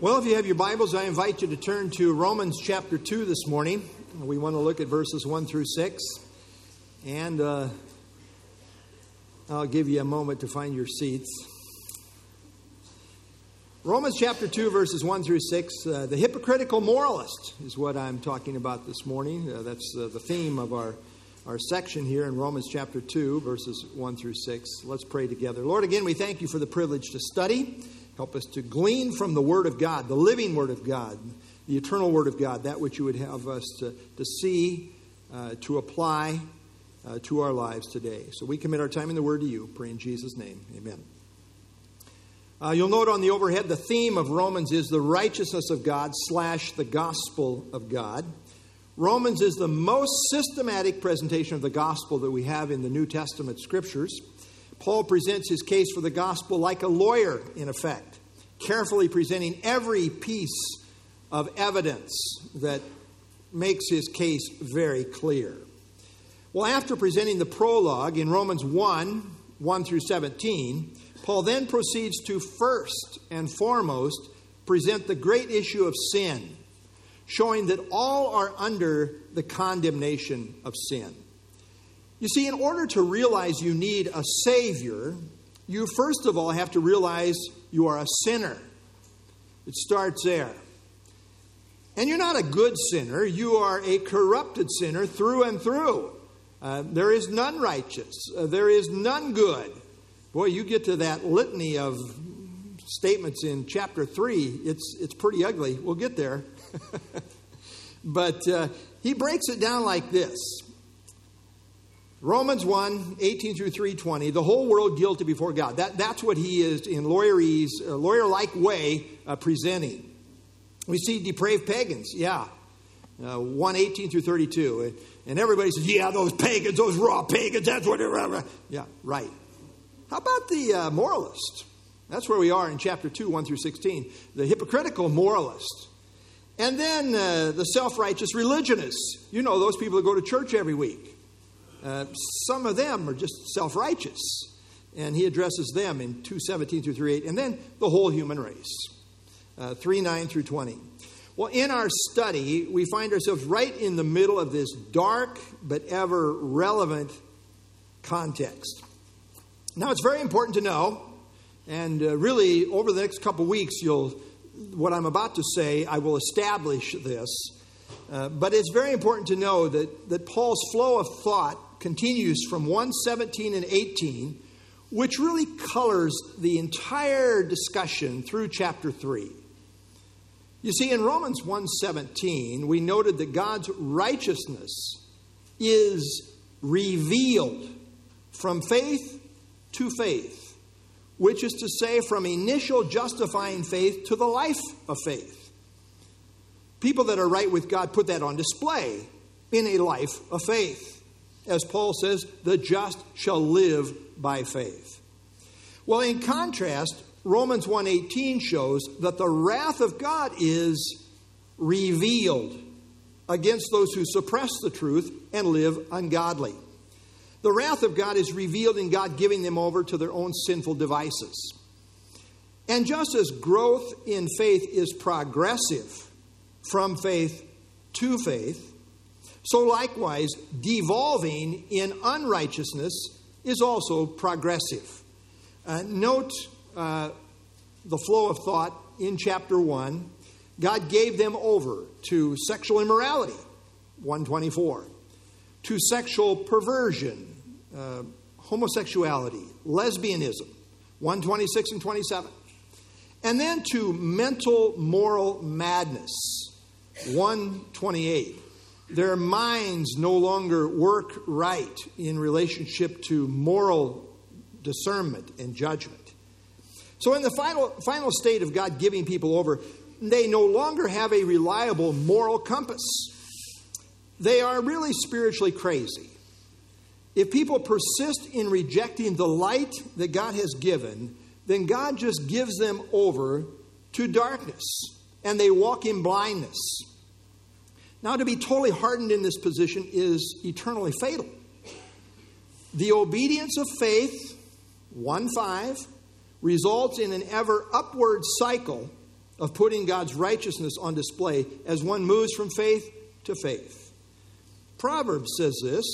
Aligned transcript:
Well, 0.00 0.16
if 0.16 0.24
you 0.24 0.36
have 0.36 0.46
your 0.46 0.54
Bibles, 0.54 0.94
I 0.94 1.02
invite 1.02 1.42
you 1.42 1.48
to 1.48 1.58
turn 1.58 1.90
to 1.98 2.14
Romans 2.14 2.58
chapter 2.58 2.96
2 2.96 3.26
this 3.26 3.46
morning. 3.46 3.86
We 4.18 4.38
want 4.38 4.54
to 4.54 4.58
look 4.58 4.80
at 4.80 4.86
verses 4.86 5.26
1 5.26 5.44
through 5.44 5.66
6. 5.66 6.02
And 7.06 7.38
uh, 7.38 7.68
I'll 9.50 9.66
give 9.66 9.90
you 9.90 10.00
a 10.00 10.04
moment 10.04 10.40
to 10.40 10.48
find 10.48 10.74
your 10.74 10.86
seats. 10.86 11.28
Romans 13.84 14.16
chapter 14.18 14.48
2, 14.48 14.70
verses 14.70 15.04
1 15.04 15.22
through 15.22 15.40
6. 15.40 15.86
Uh, 15.86 16.06
the 16.06 16.16
hypocritical 16.16 16.80
moralist 16.80 17.52
is 17.62 17.76
what 17.76 17.98
I'm 17.98 18.20
talking 18.20 18.56
about 18.56 18.86
this 18.86 19.04
morning. 19.04 19.52
Uh, 19.52 19.60
that's 19.60 19.94
uh, 19.98 20.08
the 20.10 20.18
theme 20.18 20.58
of 20.58 20.72
our, 20.72 20.94
our 21.46 21.58
section 21.58 22.06
here 22.06 22.24
in 22.24 22.36
Romans 22.36 22.68
chapter 22.72 23.02
2, 23.02 23.42
verses 23.42 23.84
1 23.94 24.16
through 24.16 24.32
6. 24.32 24.66
Let's 24.84 25.04
pray 25.04 25.26
together. 25.26 25.60
Lord, 25.60 25.84
again, 25.84 26.06
we 26.06 26.14
thank 26.14 26.40
you 26.40 26.48
for 26.48 26.58
the 26.58 26.66
privilege 26.66 27.10
to 27.10 27.18
study. 27.18 27.84
Help 28.20 28.36
us 28.36 28.44
to 28.44 28.60
glean 28.60 29.12
from 29.12 29.32
the 29.32 29.40
Word 29.40 29.64
of 29.64 29.78
God, 29.78 30.06
the 30.06 30.14
living 30.14 30.54
Word 30.54 30.68
of 30.68 30.84
God, 30.84 31.18
the 31.66 31.78
eternal 31.78 32.10
Word 32.10 32.26
of 32.26 32.38
God, 32.38 32.64
that 32.64 32.78
which 32.78 32.98
you 32.98 33.06
would 33.06 33.16
have 33.16 33.48
us 33.48 33.64
to, 33.78 33.96
to 34.18 34.24
see, 34.26 34.92
uh, 35.32 35.54
to 35.62 35.78
apply 35.78 36.38
uh, 37.08 37.18
to 37.22 37.40
our 37.40 37.50
lives 37.50 37.90
today. 37.90 38.26
So 38.32 38.44
we 38.44 38.58
commit 38.58 38.78
our 38.78 38.90
time 38.90 39.08
in 39.08 39.16
the 39.16 39.22
Word 39.22 39.40
to 39.40 39.46
you. 39.46 39.70
Pray 39.74 39.88
in 39.88 39.96
Jesus' 39.96 40.36
name. 40.36 40.60
Amen. 40.76 41.02
Uh, 42.60 42.72
you'll 42.72 42.90
note 42.90 43.08
on 43.08 43.22
the 43.22 43.30
overhead 43.30 43.68
the 43.68 43.74
theme 43.74 44.18
of 44.18 44.28
Romans 44.28 44.70
is 44.70 44.88
the 44.88 45.00
righteousness 45.00 45.70
of 45.70 45.82
God 45.82 46.10
slash 46.12 46.72
the 46.72 46.84
gospel 46.84 47.64
of 47.72 47.88
God. 47.88 48.26
Romans 48.98 49.40
is 49.40 49.54
the 49.54 49.66
most 49.66 50.12
systematic 50.30 51.00
presentation 51.00 51.54
of 51.54 51.62
the 51.62 51.70
gospel 51.70 52.18
that 52.18 52.30
we 52.30 52.42
have 52.42 52.70
in 52.70 52.82
the 52.82 52.90
New 52.90 53.06
Testament 53.06 53.58
scriptures. 53.60 54.20
Paul 54.78 55.04
presents 55.04 55.48
his 55.48 55.62
case 55.62 55.88
for 55.94 56.00
the 56.00 56.10
gospel 56.10 56.58
like 56.58 56.82
a 56.82 56.88
lawyer, 56.88 57.40
in 57.54 57.68
effect, 57.68 58.09
carefully 58.60 59.08
presenting 59.08 59.60
every 59.64 60.08
piece 60.08 60.84
of 61.32 61.48
evidence 61.56 62.12
that 62.56 62.80
makes 63.52 63.88
his 63.90 64.08
case 64.08 64.48
very 64.60 65.04
clear. 65.04 65.54
Well, 66.52 66.66
after 66.66 66.96
presenting 66.96 67.38
the 67.38 67.46
prologue 67.46 68.18
in 68.18 68.30
Romans 68.30 68.64
1 68.64 69.36
1 69.58 69.84
through 69.84 70.00
17, 70.00 70.96
Paul 71.22 71.42
then 71.42 71.66
proceeds 71.66 72.22
to 72.24 72.40
first 72.40 73.18
and 73.30 73.50
foremost 73.50 74.30
present 74.64 75.06
the 75.06 75.14
great 75.14 75.50
issue 75.50 75.84
of 75.84 75.94
sin, 76.12 76.56
showing 77.26 77.66
that 77.66 77.78
all 77.92 78.34
are 78.34 78.52
under 78.56 79.16
the 79.34 79.42
condemnation 79.42 80.54
of 80.64 80.74
sin. 80.88 81.14
You 82.20 82.28
see, 82.28 82.46
in 82.46 82.54
order 82.54 82.86
to 82.88 83.02
realize 83.02 83.60
you 83.60 83.74
need 83.74 84.08
a 84.08 84.22
Savior, 84.44 85.14
you 85.66 85.86
first 85.86 86.26
of 86.26 86.38
all 86.38 86.50
have 86.50 86.70
to 86.72 86.80
realize 86.80 87.36
you 87.70 87.86
are 87.86 87.98
a 87.98 88.06
sinner. 88.24 88.56
It 89.66 89.74
starts 89.74 90.22
there. 90.24 90.52
And 91.96 92.08
you're 92.08 92.18
not 92.18 92.38
a 92.38 92.42
good 92.42 92.74
sinner, 92.90 93.24
you 93.24 93.56
are 93.56 93.82
a 93.84 93.98
corrupted 93.98 94.68
sinner 94.78 95.06
through 95.06 95.44
and 95.44 95.60
through. 95.60 96.16
Uh, 96.62 96.82
there 96.86 97.10
is 97.10 97.28
none 97.28 97.60
righteous, 97.60 98.30
uh, 98.36 98.46
there 98.46 98.70
is 98.70 98.88
none 98.88 99.32
good. 99.32 99.72
Boy, 100.32 100.46
you 100.46 100.62
get 100.62 100.84
to 100.84 100.96
that 100.96 101.24
litany 101.24 101.76
of 101.76 101.98
statements 102.86 103.44
in 103.44 103.66
chapter 103.66 104.06
3, 104.06 104.60
it's, 104.64 104.96
it's 105.00 105.14
pretty 105.14 105.44
ugly. 105.44 105.74
We'll 105.74 105.94
get 105.94 106.16
there. 106.16 106.44
but 108.04 108.46
uh, 108.48 108.68
he 109.02 109.14
breaks 109.14 109.48
it 109.48 109.60
down 109.60 109.84
like 109.84 110.10
this 110.10 110.38
Romans 112.22 112.66
1, 112.66 113.16
18 113.18 113.56
through 113.56 113.70
320, 113.70 114.30
the 114.30 114.42
whole 114.42 114.66
world 114.66 114.98
guilty 114.98 115.24
before 115.24 115.54
God. 115.54 115.78
That, 115.78 115.96
that's 115.96 116.22
what 116.22 116.36
he 116.36 116.60
is 116.60 116.86
in 116.86 117.06
uh, 117.06 117.08
lawyer-like 117.08 118.54
way 118.54 119.06
uh, 119.26 119.36
presenting. 119.36 120.14
We 120.86 120.98
see 120.98 121.22
depraved 121.22 121.66
pagans, 121.66 122.12
yeah. 122.14 122.46
Uh, 123.22 123.38
1, 123.38 123.76
18 123.76 124.10
through 124.10 124.20
32. 124.20 124.94
And 125.26 125.38
everybody 125.38 125.70
says, 125.70 125.86
yeah, 125.86 126.10
those 126.10 126.32
pagans, 126.32 126.76
those 126.76 126.96
raw 126.96 127.22
pagans, 127.22 127.66
that's 127.66 127.86
what 127.86 127.98
they're... 127.98 128.44
Yeah, 128.68 128.84
right. 129.02 129.30
How 130.10 130.18
about 130.18 130.48
the 130.48 130.74
uh, 130.74 130.90
moralist? 130.90 131.64
That's 132.10 132.28
where 132.28 132.38
we 132.38 132.50
are 132.50 132.70
in 132.70 132.76
chapter 132.76 133.08
2, 133.08 133.30
1 133.30 133.44
through 133.46 133.58
16. 133.58 134.10
The 134.34 134.46
hypocritical 134.46 135.08
moralist. 135.08 135.88
And 136.58 136.78
then 136.78 137.14
uh, 137.14 137.52
the 137.52 137.64
self 137.64 137.98
righteous 137.98 138.34
religionists. 138.34 139.26
You 139.30 139.42
know, 139.42 139.58
those 139.58 139.76
people 139.76 139.96
that 139.96 140.04
go 140.04 140.14
to 140.14 140.22
church 140.22 140.52
every 140.52 140.74
week. 140.74 141.09
Uh, 141.84 142.06
some 142.46 142.66
of 142.66 142.76
them 142.76 143.08
are 143.08 143.14
just 143.14 143.48
self 143.54 143.76
righteous. 143.76 144.46
And 144.96 145.14
he 145.14 145.24
addresses 145.24 145.72
them 145.74 146.00
in 146.00 146.22
217 146.22 146.82
through 146.82 146.94
38. 146.94 147.24
And 147.24 147.38
then 147.38 147.58
the 147.78 147.88
whole 147.88 148.10
human 148.10 148.40
race, 148.40 148.76
uh, 149.56 149.74
3 149.74 150.00
9 150.00 150.26
through 150.26 150.42
20. 150.42 150.78
Well, 151.36 151.48
in 151.52 151.70
our 151.70 151.88
study, 152.10 152.66
we 152.66 152.84
find 152.86 153.12
ourselves 153.12 153.44
right 153.44 153.74
in 153.76 153.96
the 153.96 154.04
middle 154.04 154.38
of 154.38 154.52
this 154.52 154.72
dark 154.72 155.38
but 155.62 155.86
ever 155.86 156.32
relevant 156.32 157.12
context. 158.02 158.82
Now, 159.76 159.92
it's 159.92 160.02
very 160.02 160.20
important 160.20 160.56
to 160.56 160.60
know, 160.60 161.00
and 161.68 162.02
uh, 162.02 162.16
really 162.16 162.66
over 162.66 162.92
the 162.92 163.00
next 163.00 163.22
couple 163.22 163.46
weeks, 163.46 163.80
you'll 163.80 164.20
what 164.74 164.92
I'm 164.92 165.06
about 165.06 165.36
to 165.36 165.42
say, 165.54 165.86
I 165.86 165.98
will 165.98 166.16
establish 166.16 166.94
this. 167.02 167.28
Uh, 168.10 168.28
but 168.28 168.52
it's 168.52 168.70
very 168.72 168.92
important 168.92 169.28
to 169.28 169.36
know 169.36 169.68
that, 169.68 170.08
that 170.10 170.26
Paul's 170.26 170.60
flow 170.72 170.98
of 170.98 171.06
thought 171.22 171.58
continues 171.80 172.46
from 172.48 172.66
117 172.66 173.54
and 173.54 173.64
18, 173.64 174.38
which 174.90 175.18
really 175.18 175.46
colors 175.72 176.14
the 176.38 176.58
entire 176.58 177.42
discussion 177.42 178.22
through 178.22 178.48
chapter 178.48 178.92
3. 178.92 179.30
You 180.62 180.72
see, 180.72 180.90
in 180.90 181.02
Romans 181.02 181.42
1:17, 181.42 182.68
we 182.68 182.80
noted 182.80 183.18
that 183.18 183.32
God's 183.32 183.70
righteousness 183.70 184.98
is 185.58 186.30
revealed 186.60 187.66
from 188.30 188.60
faith 188.60 189.20
to 189.72 189.90
faith, 189.90 190.54
which 191.16 191.42
is 191.42 191.52
to 191.54 191.68
say, 191.68 192.00
from 192.00 192.26
initial 192.26 192.84
justifying 192.84 193.62
faith 193.62 194.04
to 194.04 194.16
the 194.16 194.26
life 194.26 194.60
of 194.86 194.98
faith. 195.04 195.50
People 196.80 197.04
that 197.04 197.18
are 197.18 197.28
right 197.28 197.50
with 197.50 197.68
God 197.68 197.92
put 197.92 198.06
that 198.08 198.22
on 198.22 198.36
display 198.36 199.06
in 199.52 199.66
a 199.66 199.78
life 199.78 200.20
of 200.30 200.42
faith 200.42 200.99
as 201.46 201.64
Paul 201.64 201.92
says, 201.94 202.26
the 202.44 202.58
just 202.58 202.98
shall 203.14 203.40
live 203.40 203.92
by 204.20 204.42
faith. 204.42 205.00
Well, 205.86 206.00
in 206.00 206.20
contrast, 206.20 207.02
Romans 207.24 207.66
1:18 207.66 208.40
shows 208.40 208.82
that 209.00 209.18
the 209.18 209.28
wrath 209.28 209.80
of 209.80 209.98
God 209.98 210.32
is 210.40 211.04
revealed 211.58 212.56
against 213.28 213.68
those 213.70 213.92
who 213.92 214.04
suppress 214.04 214.50
the 214.62 214.70
truth 214.70 215.12
and 215.32 215.48
live 215.48 215.86
ungodly. 215.92 216.54
The 217.42 217.52
wrath 217.52 217.82
of 217.82 217.94
God 217.94 218.16
is 218.16 218.32
revealed 218.32 218.76
in 218.76 218.90
God 218.90 219.16
giving 219.16 219.42
them 219.42 219.56
over 219.56 219.82
to 219.84 219.96
their 219.96 220.12
own 220.12 220.32
sinful 220.32 220.74
devices. 220.74 221.54
And 222.68 222.86
just 222.86 223.14
as 223.14 223.30
growth 223.30 223.94
in 224.06 224.28
faith 224.36 224.68
is 224.70 224.92
progressive 224.92 226.10
from 226.62 226.96
faith 226.96 227.44
to 227.94 228.18
faith, 228.18 228.69
so, 229.42 229.60
likewise, 229.60 230.28
devolving 230.60 231.64
in 231.70 231.94
unrighteousness 232.04 233.18
is 233.44 233.60
also 233.62 234.04
progressive. 234.06 235.02
Uh, 235.66 235.82
note 235.86 236.30
uh, 236.76 237.10
the 237.84 237.98
flow 237.98 238.28
of 238.28 238.38
thought 238.44 238.76
in 238.98 239.16
chapter 239.16 239.58
1. 239.58 240.10
God 240.58 240.90
gave 240.90 241.16
them 241.16 241.36
over 241.36 241.84
to 242.10 242.36
sexual 242.36 242.80
immorality, 242.80 243.32
124, 244.02 244.84
to 245.62 245.78
sexual 245.78 246.36
perversion, 246.36 247.34
uh, 247.74 248.02
homosexuality, 248.36 249.42
lesbianism, 249.66 250.48
126 250.98 251.72
and 251.72 251.80
27, 251.80 252.30
and 253.24 253.40
then 253.40 253.62
to 253.72 253.94
mental 253.94 254.74
moral 254.76 255.42
madness, 255.42 256.12
128 257.06 258.36
their 258.94 259.16
minds 259.16 259.96
no 259.96 260.12
longer 260.12 260.68
work 260.68 261.12
right 261.26 261.78
in 261.98 262.18
relationship 262.18 263.02
to 263.04 263.28
moral 263.28 264.08
discernment 264.62 265.32
and 265.38 265.54
judgment. 265.54 266.00
So, 266.98 267.14
in 267.14 267.22
the 267.22 267.30
final, 267.30 267.70
final 267.84 268.10
state 268.10 268.42
of 268.42 268.52
God 268.52 268.78
giving 268.78 269.04
people 269.04 269.38
over, 269.38 269.60
they 270.02 270.26
no 270.26 270.44
longer 270.44 270.86
have 270.88 271.12
a 271.12 271.24
reliable 271.24 271.92
moral 271.92 272.38
compass. 272.38 272.82
They 274.18 274.40
are 274.42 274.60
really 274.60 274.92
spiritually 274.92 275.52
crazy. 275.52 276.10
If 277.14 277.30
people 277.30 277.58
persist 277.58 278.28
in 278.32 278.50
rejecting 278.50 279.16
the 279.16 279.26
light 279.26 279.72
that 279.96 280.12
God 280.12 280.34
has 280.34 280.54
given, 280.60 281.16
then 281.46 281.66
God 281.66 281.96
just 281.96 282.28
gives 282.28 282.56
them 282.58 282.82
over 282.92 283.44
to 283.92 284.06
darkness 284.06 284.62
and 285.24 285.38
they 285.38 285.50
walk 285.50 285.86
in 285.86 286.02
blindness. 286.02 286.58
Now, 288.02 288.16
to 288.16 288.24
be 288.24 288.36
totally 288.36 288.70
hardened 288.70 289.12
in 289.12 289.22
this 289.22 289.36
position 289.36 289.86
is 289.92 290.40
eternally 290.44 290.92
fatal. 291.00 291.26
The 292.72 292.92
obedience 292.92 293.58
of 293.58 293.66
faith, 293.78 294.38
1 294.94 295.28
5, 295.34 295.86
results 296.40 296.98
in 296.98 297.12
an 297.12 297.22
ever 297.30 297.66
upward 297.74 298.22
cycle 298.38 298.90
of 299.38 299.54
putting 299.54 299.86
God's 299.86 300.14
righteousness 300.14 300.74
on 300.80 300.94
display 300.94 301.46
as 301.66 301.82
one 301.82 302.04
moves 302.04 302.32
from 302.34 302.48
faith 302.50 302.88
to 303.24 303.34
faith. 303.42 303.92
Proverbs 304.78 305.32
says 305.36 305.58
this, 305.62 305.84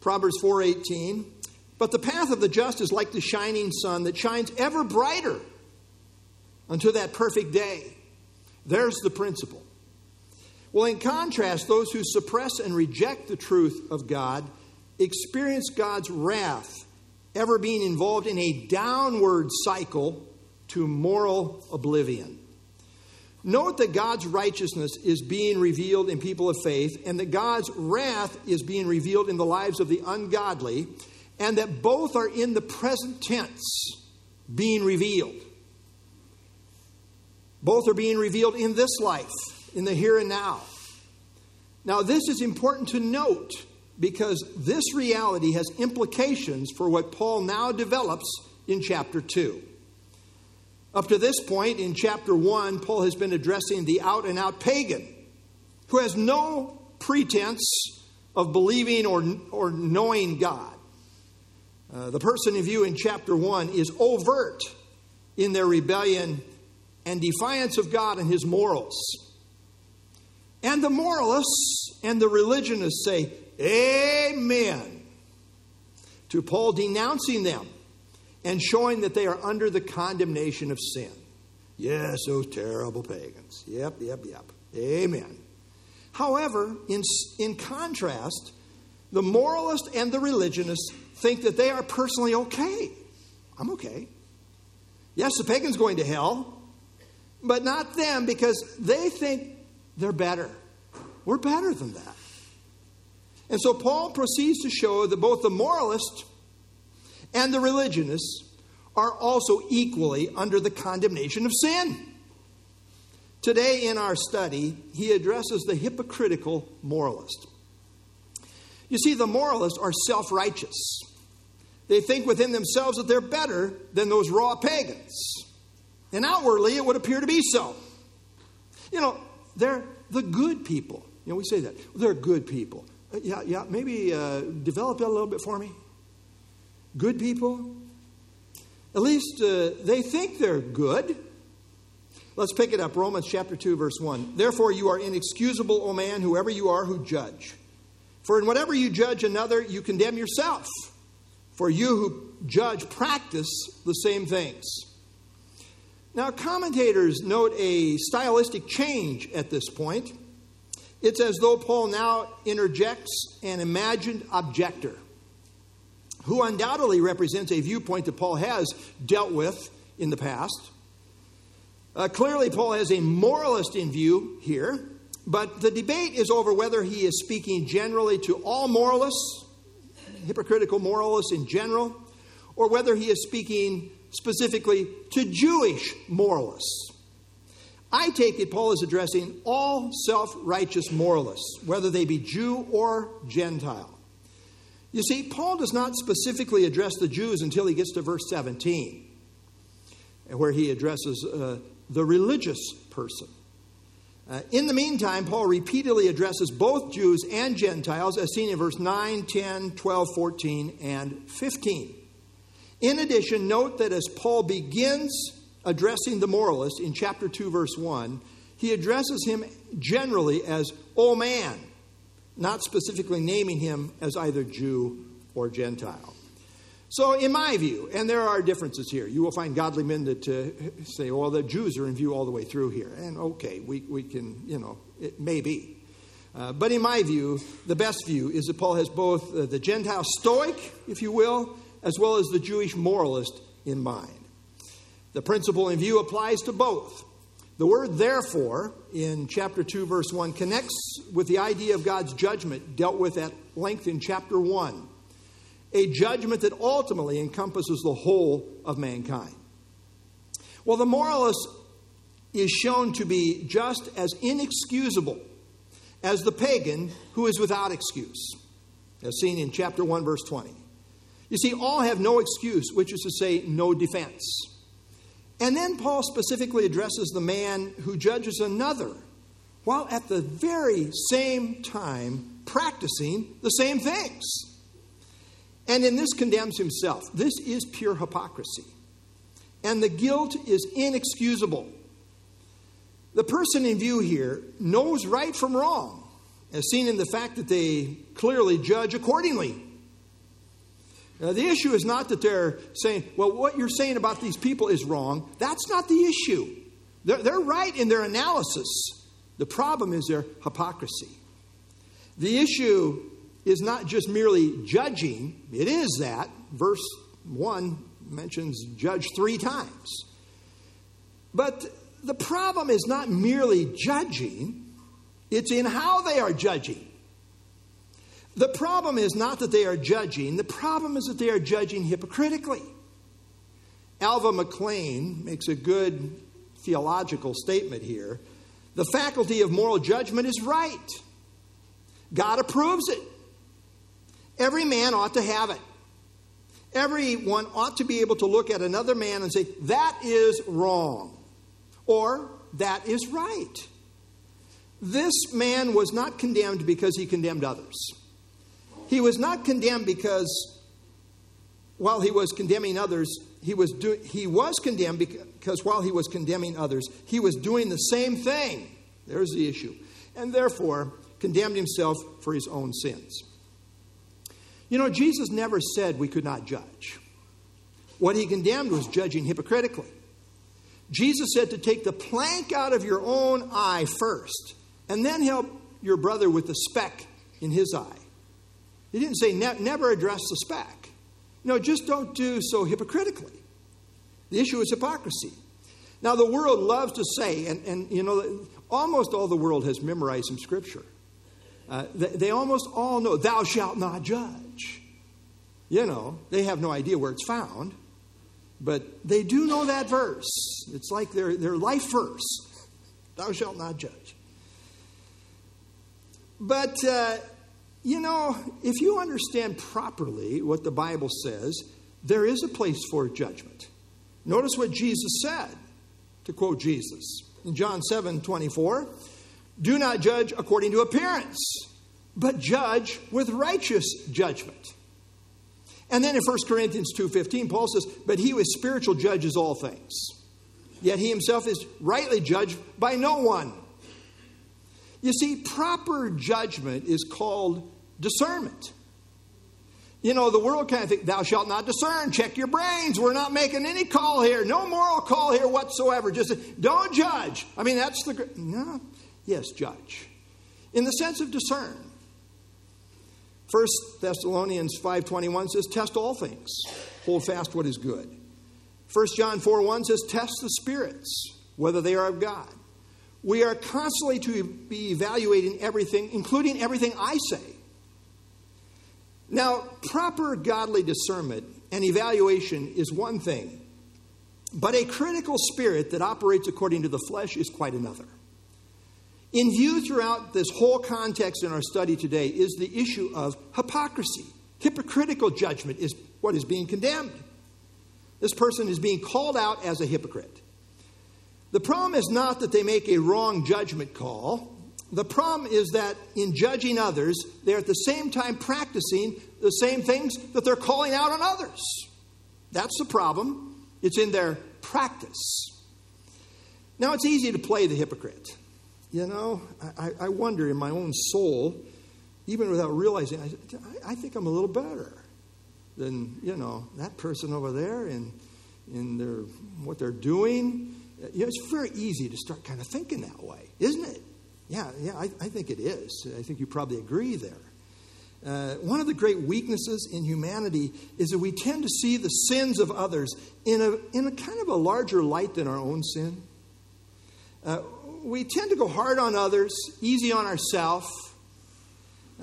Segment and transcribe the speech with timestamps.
[0.00, 1.26] Proverbs 4:18,
[1.78, 5.40] but the path of the just is like the shining sun that shines ever brighter
[6.68, 7.94] until that perfect day.
[8.64, 9.62] There's the principle.
[10.72, 14.44] Well, in contrast, those who suppress and reject the truth of God
[14.98, 16.84] experience God's wrath,
[17.34, 20.26] ever being involved in a downward cycle
[20.68, 22.38] to moral oblivion.
[23.44, 28.36] Note that God's righteousness is being revealed in people of faith, and that God's wrath
[28.46, 30.88] is being revealed in the lives of the ungodly,
[31.38, 34.04] and that both are in the present tense
[34.52, 35.36] being revealed.
[37.62, 39.32] Both are being revealed in this life,
[39.74, 40.60] in the here and now.
[41.84, 43.50] Now, this is important to note
[43.98, 48.26] because this reality has implications for what Paul now develops
[48.66, 49.62] in chapter 2.
[50.94, 54.60] Up to this point in chapter 1, Paul has been addressing the out and out
[54.60, 55.14] pagan
[55.88, 57.62] who has no pretense
[58.36, 60.72] of believing or, or knowing God.
[61.92, 64.62] Uh, the person in view in chapter 1 is overt
[65.36, 66.42] in their rebellion
[67.06, 69.27] and defiance of God and his morals.
[70.62, 75.02] And the moralists and the religionists say, Amen,
[76.30, 77.66] to Paul denouncing them
[78.44, 81.10] and showing that they are under the condemnation of sin.
[81.76, 83.64] Yes, those terrible pagans.
[83.66, 84.44] Yep, yep, yep.
[84.76, 85.38] Amen.
[86.12, 87.02] However, in,
[87.38, 88.52] in contrast,
[89.12, 92.90] the moralist and the religionist think that they are personally okay.
[93.58, 94.08] I'm okay.
[95.14, 96.60] Yes, the pagan's going to hell,
[97.42, 99.57] but not them because they think
[99.98, 100.50] they're better.
[101.24, 102.16] We're better than that.
[103.50, 106.24] And so Paul proceeds to show that both the moralist
[107.34, 108.44] and the religionists
[108.96, 111.96] are also equally under the condemnation of sin.
[113.42, 117.46] Today, in our study, he addresses the hypocritical moralist.
[118.88, 121.00] You see, the moralists are self righteous.
[121.86, 125.44] They think within themselves that they're better than those raw pagans.
[126.12, 127.76] And outwardly, it would appear to be so.
[128.92, 129.20] You know,
[129.58, 131.04] they're the good people.
[131.26, 131.74] You know, we say that.
[131.94, 132.84] They're good people.
[133.12, 135.70] Uh, yeah, yeah, maybe uh, develop that a little bit for me.
[136.96, 137.76] Good people?
[138.94, 141.16] At least uh, they think they're good.
[142.36, 142.96] Let's pick it up.
[142.96, 144.36] Romans chapter 2, verse 1.
[144.36, 147.54] Therefore, you are inexcusable, O man, whoever you are who judge.
[148.22, 150.66] For in whatever you judge another, you condemn yourself.
[151.56, 153.48] For you who judge practice
[153.84, 154.64] the same things.
[156.14, 160.12] Now, commentators note a stylistic change at this point.
[161.00, 164.96] It's as though Paul now interjects an imagined objector
[166.24, 168.66] who undoubtedly represents a viewpoint that Paul has
[169.04, 170.70] dealt with in the past.
[171.94, 174.78] Uh, clearly, Paul has a moralist in view here,
[175.26, 179.44] but the debate is over whether he is speaking generally to all moralists,
[180.26, 181.96] hypocritical moralists in general,
[182.56, 186.92] or whether he is speaking specifically to Jewish moralists.
[187.90, 193.10] I take it Paul is addressing all self righteous moralists, whether they be Jew or
[193.26, 193.98] Gentile.
[194.92, 199.06] You see, Paul does not specifically address the Jews until he gets to verse 17,
[200.30, 201.58] where he addresses uh,
[201.90, 203.28] the religious person.
[204.30, 208.78] Uh, in the meantime, Paul repeatedly addresses both Jews and Gentiles, as seen in verse
[208.78, 211.94] 9, 10, 12, 14, and 15.
[212.80, 215.32] In addition, note that as Paul begins
[215.64, 218.20] addressing the moralist in chapter 2, verse 1,
[218.56, 219.44] he addresses him
[219.78, 221.58] generally as, O man,
[222.36, 225.04] not specifically naming him as either Jew
[225.34, 226.14] or Gentile.
[226.90, 230.26] So, in my view, and there are differences here, you will find godly men that
[230.26, 232.90] uh, say, well, the Jews are in view all the way through here.
[232.96, 235.76] And okay, we, we can, you know, it may be.
[236.34, 239.58] Uh, but in my view, the best view is that Paul has both uh, the
[239.58, 240.56] Gentile Stoic,
[240.86, 244.24] if you will, as well as the Jewish moralist in mind.
[245.12, 247.04] The principle in view applies to both.
[247.58, 252.76] The word therefore in chapter 2, verse 1 connects with the idea of God's judgment
[252.76, 254.88] dealt with at length in chapter 1,
[255.72, 259.34] a judgment that ultimately encompasses the whole of mankind.
[260.64, 261.48] Well, the moralist
[262.32, 265.18] is shown to be just as inexcusable
[266.02, 268.36] as the pagan who is without excuse,
[269.02, 270.54] as seen in chapter 1, verse 20.
[271.28, 274.22] You see, all have no excuse, which is to say, no defense.
[275.40, 278.94] And then Paul specifically addresses the man who judges another
[279.64, 284.24] while at the very same time practicing the same things.
[285.68, 287.12] And in this condemns himself.
[287.12, 288.64] This is pure hypocrisy.
[289.62, 291.68] And the guilt is inexcusable.
[293.14, 296.08] The person in view here knows right from wrong,
[296.52, 299.54] as seen in the fact that they clearly judge accordingly.
[301.20, 304.68] Now, the issue is not that they're saying, well, what you're saying about these people
[304.68, 305.28] is wrong.
[305.38, 306.54] That's not the issue.
[307.04, 308.66] They're, they're right in their analysis.
[309.38, 311.08] The problem is their hypocrisy.
[312.18, 313.02] The issue
[313.44, 316.28] is not just merely judging, it is that.
[316.52, 316.82] Verse
[317.24, 317.78] 1
[318.10, 320.04] mentions judge three times.
[321.34, 321.66] But
[322.02, 324.74] the problem is not merely judging,
[325.30, 326.87] it's in how they are judging.
[328.38, 331.82] The problem is not that they are judging, the problem is that they are judging
[331.82, 332.62] hypocritically.
[334.00, 336.20] Alva McClain makes a good
[336.64, 338.20] theological statement here.
[338.76, 340.88] The faculty of moral judgment is right.
[342.14, 343.00] God approves it.
[344.38, 345.60] Every man ought to have it.
[346.74, 351.18] Everyone ought to be able to look at another man and say, that is wrong,
[351.86, 353.66] or that is right.
[354.80, 357.97] This man was not condemned because he condemned others.
[358.88, 360.58] He was not condemned because
[361.76, 363.08] while he was condemning others,
[363.42, 367.68] he was, do, he was condemned because while he was condemning others, he was doing
[367.68, 368.70] the same thing.
[369.06, 369.74] There's the issue.
[370.16, 373.22] And therefore, condemned himself for his own sins.
[374.68, 376.98] You know, Jesus never said we could not judge.
[377.98, 379.88] What he condemned was judging hypocritically.
[380.90, 384.54] Jesus said to take the plank out of your own eye first,
[384.88, 385.50] and then help
[385.82, 387.06] your brother with the speck
[387.40, 387.97] in his eye.
[388.98, 390.88] He didn't say ne- never address the speck.
[391.44, 393.32] No, just don't do so hypocritically.
[394.30, 395.30] The issue is hypocrisy.
[396.02, 399.80] Now, the world loves to say, and, and you know, almost all the world has
[399.80, 400.82] memorized some scripture.
[401.70, 404.82] Uh, they, they almost all know, thou shalt not judge.
[405.68, 407.74] You know, they have no idea where it's found,
[408.60, 410.28] but they do know that verse.
[410.74, 412.66] It's like their, their life verse
[413.16, 414.16] thou shalt not judge.
[416.40, 417.18] But, uh,
[417.82, 421.62] you know, if you understand properly what the Bible says,
[422.02, 423.68] there is a place for judgment.
[424.24, 425.50] Notice what Jesus said,
[426.24, 428.86] to quote Jesus in John 7 24.
[429.60, 431.38] Do not judge according to appearance,
[432.16, 434.74] but judge with righteous judgment.
[435.90, 439.54] And then in 1 Corinthians 2:15 Paul says, "But he who is spiritual judges all
[439.54, 439.94] things.
[440.82, 443.52] Yet he himself is rightly judged by no one."
[445.00, 448.72] You see, proper judgment is called discernment.
[450.02, 452.12] You know, the world kind of think, thou shalt not discern.
[452.12, 453.00] Check your brains.
[453.00, 454.44] We're not making any call here.
[454.44, 456.12] No moral call here whatsoever.
[456.12, 457.46] Just don't judge.
[457.56, 458.28] I mean, that's the.
[458.36, 458.80] No.
[459.26, 460.08] Yes, judge.
[460.72, 461.76] In the sense of discern.
[463.50, 466.50] First Thessalonians 5.21 says, test all things.
[467.06, 468.14] Hold fast what is good.
[468.92, 472.48] 1 John 4 1 says, test the spirits, whether they are of God.
[473.22, 477.42] We are constantly to be evaluating everything, including everything I say.
[479.28, 483.60] Now, proper godly discernment and evaluation is one thing,
[484.54, 488.04] but a critical spirit that operates according to the flesh is quite another.
[489.32, 494.24] In view throughout this whole context in our study today is the issue of hypocrisy.
[494.58, 497.12] Hypocritical judgment is what is being condemned.
[498.20, 500.40] This person is being called out as a hypocrite.
[501.50, 504.54] The problem is not that they make a wrong judgment call.
[504.92, 509.82] The problem is that in judging others, they're at the same time practicing the same
[509.82, 511.60] things that they're calling out on others.
[512.52, 513.66] That's the problem.
[513.82, 515.62] It's in their practice.
[516.78, 518.28] Now, it's easy to play the hypocrite.
[518.90, 519.42] You know,
[519.78, 521.54] I, I wonder in my own soul,
[522.26, 524.94] even without realizing, I, I think I'm a little better
[525.76, 528.12] than, you know, that person over there and
[528.72, 529.24] in their,
[529.64, 530.77] what they're doing.
[531.12, 534.02] You know, it's very easy to start kind of thinking that way, isn't it?
[534.48, 536.06] Yeah, yeah, I, I think it is.
[536.18, 537.32] I think you probably agree there.
[538.26, 542.08] Uh, one of the great weaknesses in humanity is that we tend to see the
[542.08, 543.14] sins of others
[543.44, 546.20] in a, in a kind of a larger light than our own sin.
[547.46, 547.60] Uh,
[548.02, 550.90] we tend to go hard on others, easy on ourselves.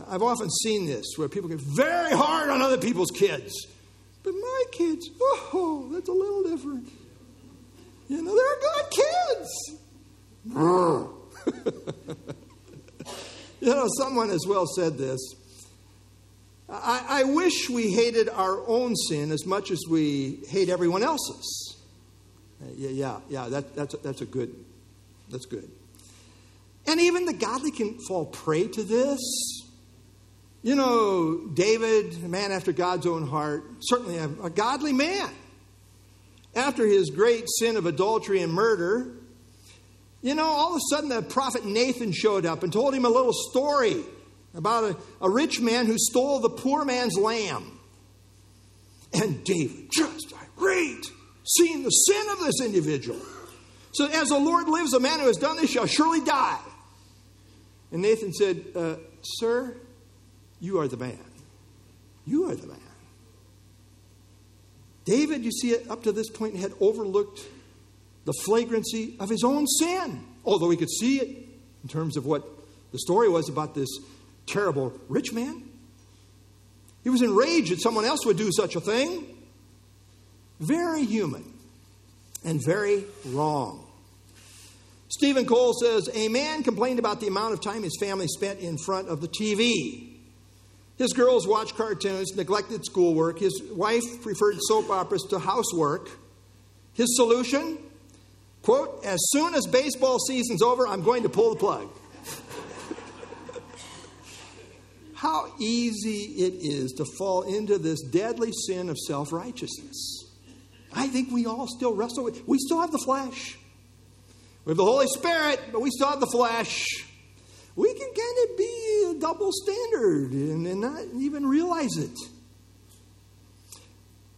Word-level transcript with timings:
I've 0.09 0.23
often 0.23 0.49
seen 0.49 0.85
this 0.85 1.05
where 1.15 1.29
people 1.29 1.49
get 1.49 1.61
very 1.61 2.11
hard 2.11 2.49
on 2.49 2.61
other 2.61 2.77
people's 2.77 3.11
kids. 3.11 3.53
But 4.23 4.33
my 4.33 4.63
kids, 4.73 5.09
oh, 5.21 5.87
that's 5.93 6.09
a 6.09 6.11
little 6.11 6.43
different. 6.43 6.89
You 8.07 8.21
know, 8.21 8.35
they're 8.35 8.59
good 8.61 8.91
kids. 8.91 9.75
you 13.61 13.73
know, 13.73 13.87
someone 13.97 14.29
has 14.29 14.45
well 14.47 14.67
said 14.67 14.97
this. 14.97 15.19
I, 16.69 17.05
I, 17.07 17.23
wish 17.23 17.69
we 17.69 17.91
hated 17.91 18.29
our 18.29 18.67
own 18.67 18.95
sin 18.95 19.31
as 19.31 19.45
much 19.45 19.69
as 19.69 19.83
we 19.89 20.39
hate 20.47 20.69
everyone 20.69 21.03
else's. 21.03 21.77
Uh, 22.61 22.65
yeah, 22.75 22.89
yeah, 22.89 23.19
yeah. 23.29 23.49
That, 23.49 23.75
that's 23.75 23.95
that's 24.03 24.21
a 24.21 24.25
good 24.25 24.55
that's 25.29 25.45
good. 25.45 25.69
And 26.87 26.99
even 26.99 27.25
the 27.25 27.33
godly 27.33 27.71
can 27.71 27.99
fall 28.07 28.25
prey 28.25 28.67
to 28.67 28.83
this. 28.83 29.19
You 30.63 30.75
know, 30.75 31.47
David, 31.53 32.15
a 32.23 32.27
man 32.27 32.51
after 32.51 32.71
God's 32.71 33.05
own 33.05 33.27
heart, 33.27 33.63
certainly 33.81 34.17
a, 34.17 34.29
a 34.43 34.49
godly 34.49 34.93
man. 34.93 35.29
After 36.55 36.85
his 36.85 37.09
great 37.09 37.45
sin 37.59 37.75
of 37.75 37.85
adultery 37.85 38.41
and 38.41 38.53
murder, 38.53 39.11
You 40.25 40.33
know, 40.33 40.43
all 40.43 40.71
of 40.71 40.77
a 40.77 40.81
sudden 40.89 41.09
the 41.09 41.21
prophet 41.21 41.65
Nathan 41.65 42.11
showed 42.11 42.47
up 42.47 42.63
and 42.63 42.73
told 42.73 42.95
him 42.95 43.05
a 43.05 43.09
little 43.09 43.31
story 43.31 44.03
about 44.55 44.83
a, 44.83 44.97
a 45.21 45.29
rich 45.29 45.61
man 45.61 45.85
who 45.85 45.99
stole 45.99 46.39
the 46.39 46.49
poor 46.49 46.83
man's 46.83 47.15
lamb. 47.15 47.79
And 49.13 49.43
David, 49.43 49.89
just 49.91 50.33
irate, 50.33 51.05
seeing 51.43 51.83
the 51.83 51.91
sin 51.91 52.25
of 52.31 52.39
this 52.39 52.59
individual. 52.59 53.19
So, 53.91 54.07
as 54.07 54.29
the 54.29 54.39
Lord 54.39 54.67
lives, 54.67 54.95
a 54.95 54.99
man 54.99 55.19
who 55.19 55.27
has 55.27 55.37
done 55.37 55.57
this 55.57 55.69
shall 55.69 55.85
surely 55.85 56.25
die. 56.25 56.59
And 57.91 58.01
Nathan 58.01 58.33
said, 58.33 58.65
uh, 58.75 58.95
Sir, 59.21 59.77
you 60.59 60.79
are 60.79 60.87
the 60.87 60.97
man. 60.97 61.19
You 62.25 62.49
are 62.49 62.55
the 62.55 62.65
man. 62.65 62.79
David, 65.05 65.45
you 65.45 65.51
see, 65.51 65.75
up 65.87 66.03
to 66.03 66.11
this 66.11 66.29
point, 66.29 66.55
had 66.55 66.73
overlooked 66.79 67.41
the 68.25 68.33
flagrancy 68.43 69.15
of 69.19 69.29
his 69.29 69.43
own 69.43 69.67
sin, 69.67 70.23
although 70.43 70.69
he 70.69 70.77
could 70.77 70.89
see 70.89 71.19
it 71.19 71.29
in 71.83 71.89
terms 71.89 72.17
of 72.17 72.25
what 72.25 72.43
the 72.91 72.97
story 72.99 73.29
was 73.29 73.47
about 73.47 73.75
this 73.75 73.89
terrible 74.47 74.93
rich 75.07 75.31
man. 75.31 75.63
He 77.03 77.09
was 77.09 77.21
enraged 77.21 77.71
that 77.71 77.81
someone 77.81 78.03
else 78.03 78.25
would 78.25 78.37
do 78.37 78.49
such 78.51 78.75
a 78.75 78.81
thing. 78.81 79.27
Very 80.59 81.05
human 81.05 81.53
and 82.43 82.63
very 82.65 83.03
wrong. 83.25 83.85
Stephen 85.09 85.45
Cole 85.45 85.73
says 85.73 86.09
A 86.13 86.29
man 86.29 86.63
complained 86.63 86.97
about 86.97 87.21
the 87.21 87.27
amount 87.27 87.53
of 87.53 87.61
time 87.61 87.83
his 87.83 87.95
family 87.99 88.27
spent 88.27 88.59
in 88.59 88.77
front 88.77 89.07
of 89.07 89.21
the 89.21 89.27
TV. 89.27 90.14
His 90.97 91.11
girls 91.11 91.47
watched 91.47 91.75
cartoons, 91.75 92.35
neglected 92.35 92.85
schoolwork. 92.85 93.39
His 93.39 93.61
wife 93.71 94.03
preferred 94.21 94.57
soap 94.61 94.89
operas 94.89 95.23
to 95.29 95.39
housework. 95.39 96.09
His 96.93 97.15
solution? 97.17 97.79
Quote, 98.61 99.03
as 99.05 99.19
soon 99.31 99.53
as 99.53 99.67
baseball 99.67 100.19
season's 100.19 100.61
over, 100.61 100.87
I'm 100.87 101.03
going 101.03 101.23
to 101.23 101.29
pull 101.29 101.51
the 101.51 101.59
plug. 101.59 101.89
How 105.15 105.53
easy 105.59 106.43
it 106.43 106.53
is 106.61 106.93
to 106.93 107.05
fall 107.17 107.43
into 107.43 107.77
this 107.77 108.01
deadly 108.01 108.51
sin 108.67 108.89
of 108.89 108.97
self 108.97 109.33
righteousness. 109.33 110.23
I 110.93 111.07
think 111.07 111.31
we 111.31 111.45
all 111.45 111.67
still 111.67 111.93
wrestle 111.93 112.23
with 112.23 112.47
we 112.47 112.57
still 112.57 112.79
have 112.79 112.91
the 112.91 112.99
flesh. 112.99 113.57
We 114.63 114.71
have 114.71 114.77
the 114.77 114.85
Holy 114.85 115.07
Spirit, 115.07 115.59
but 115.71 115.81
we 115.81 115.91
still 115.91 116.09
have 116.09 116.21
the 116.21 116.27
flesh. 116.27 116.87
We 117.75 117.93
can 117.93 118.07
kind 118.07 118.49
of 118.49 118.57
be 118.57 119.11
a 119.11 119.19
double 119.19 119.51
standard 119.51 120.31
and, 120.31 120.65
and 120.65 120.81
not 120.81 121.01
even 121.17 121.45
realize 121.45 121.97
it. 121.97 122.17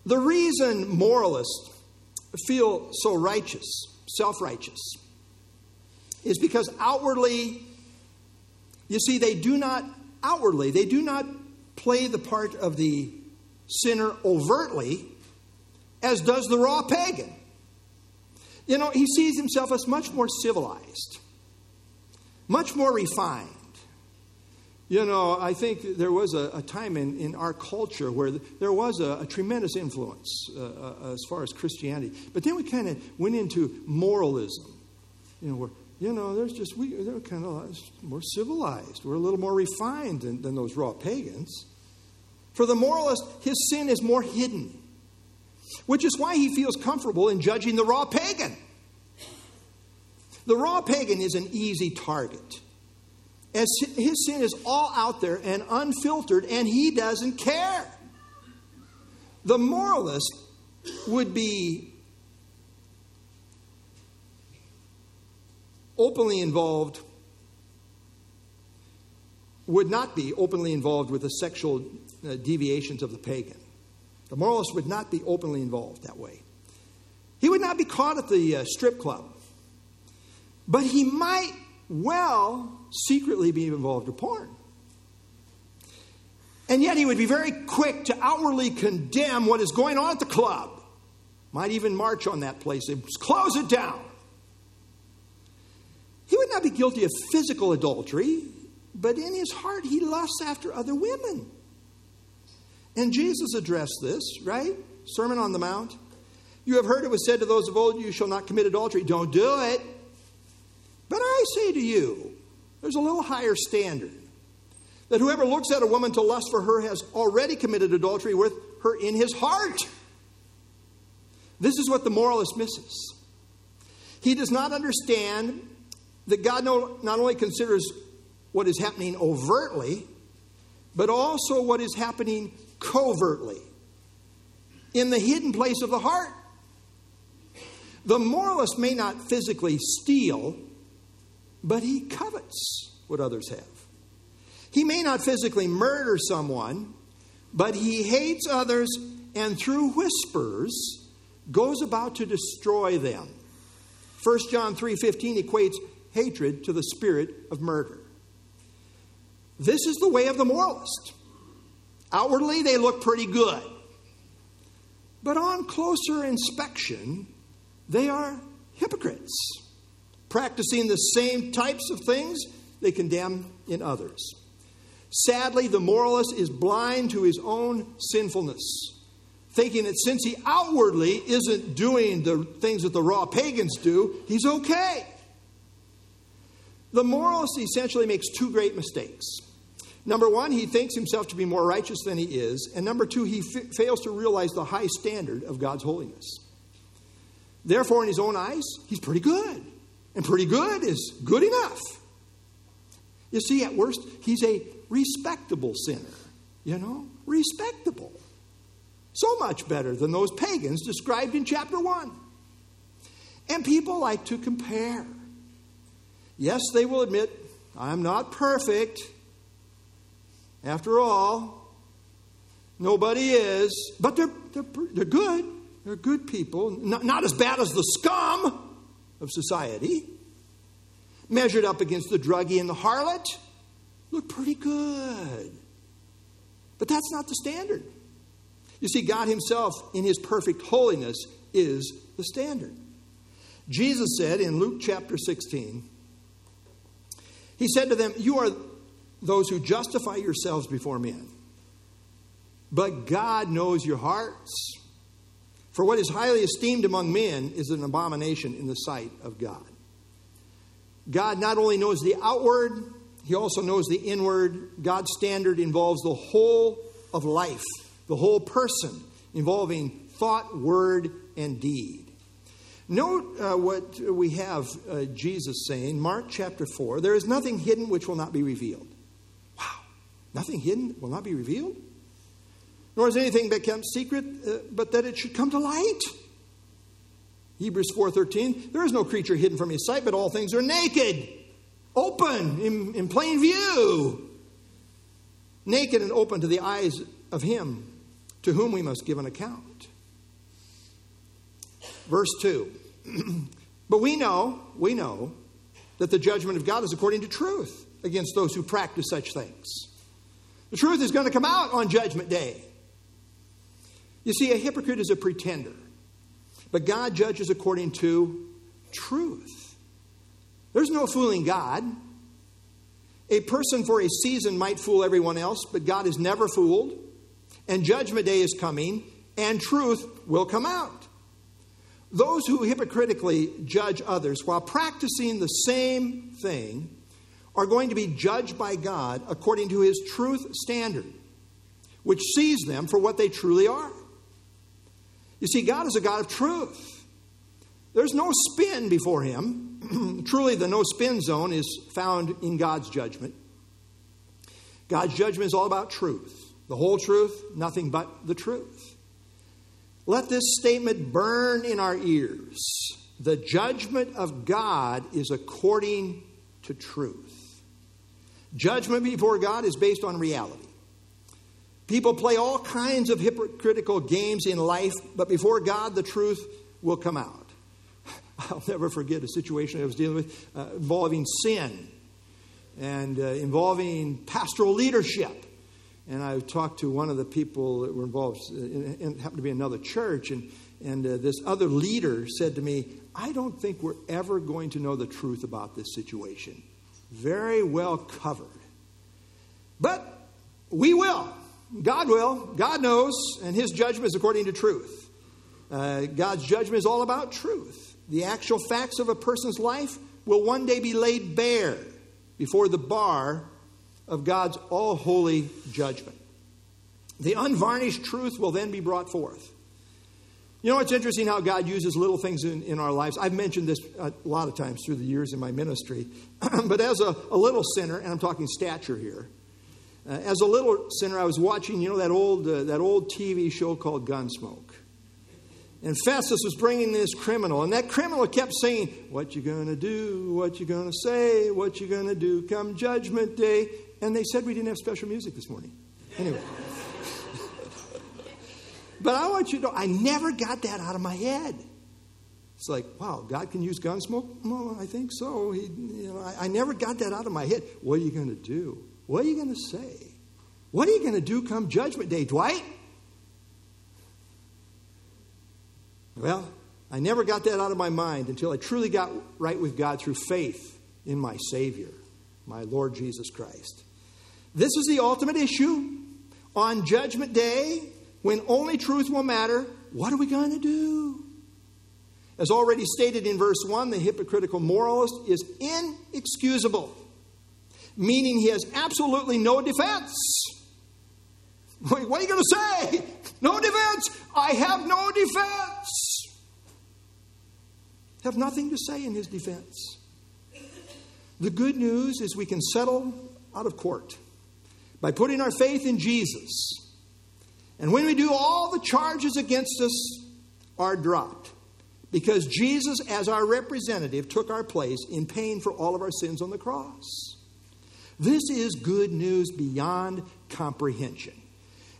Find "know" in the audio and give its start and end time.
18.77-18.91, 25.05-25.37, 35.49-35.55, 36.13-36.35, 206.79-207.05, 304.15-304.61, 304.95-305.33, 394.79-394.95, 420.71-420.79, 431.89-431.97, 449.65-449.71, 456.11-456.19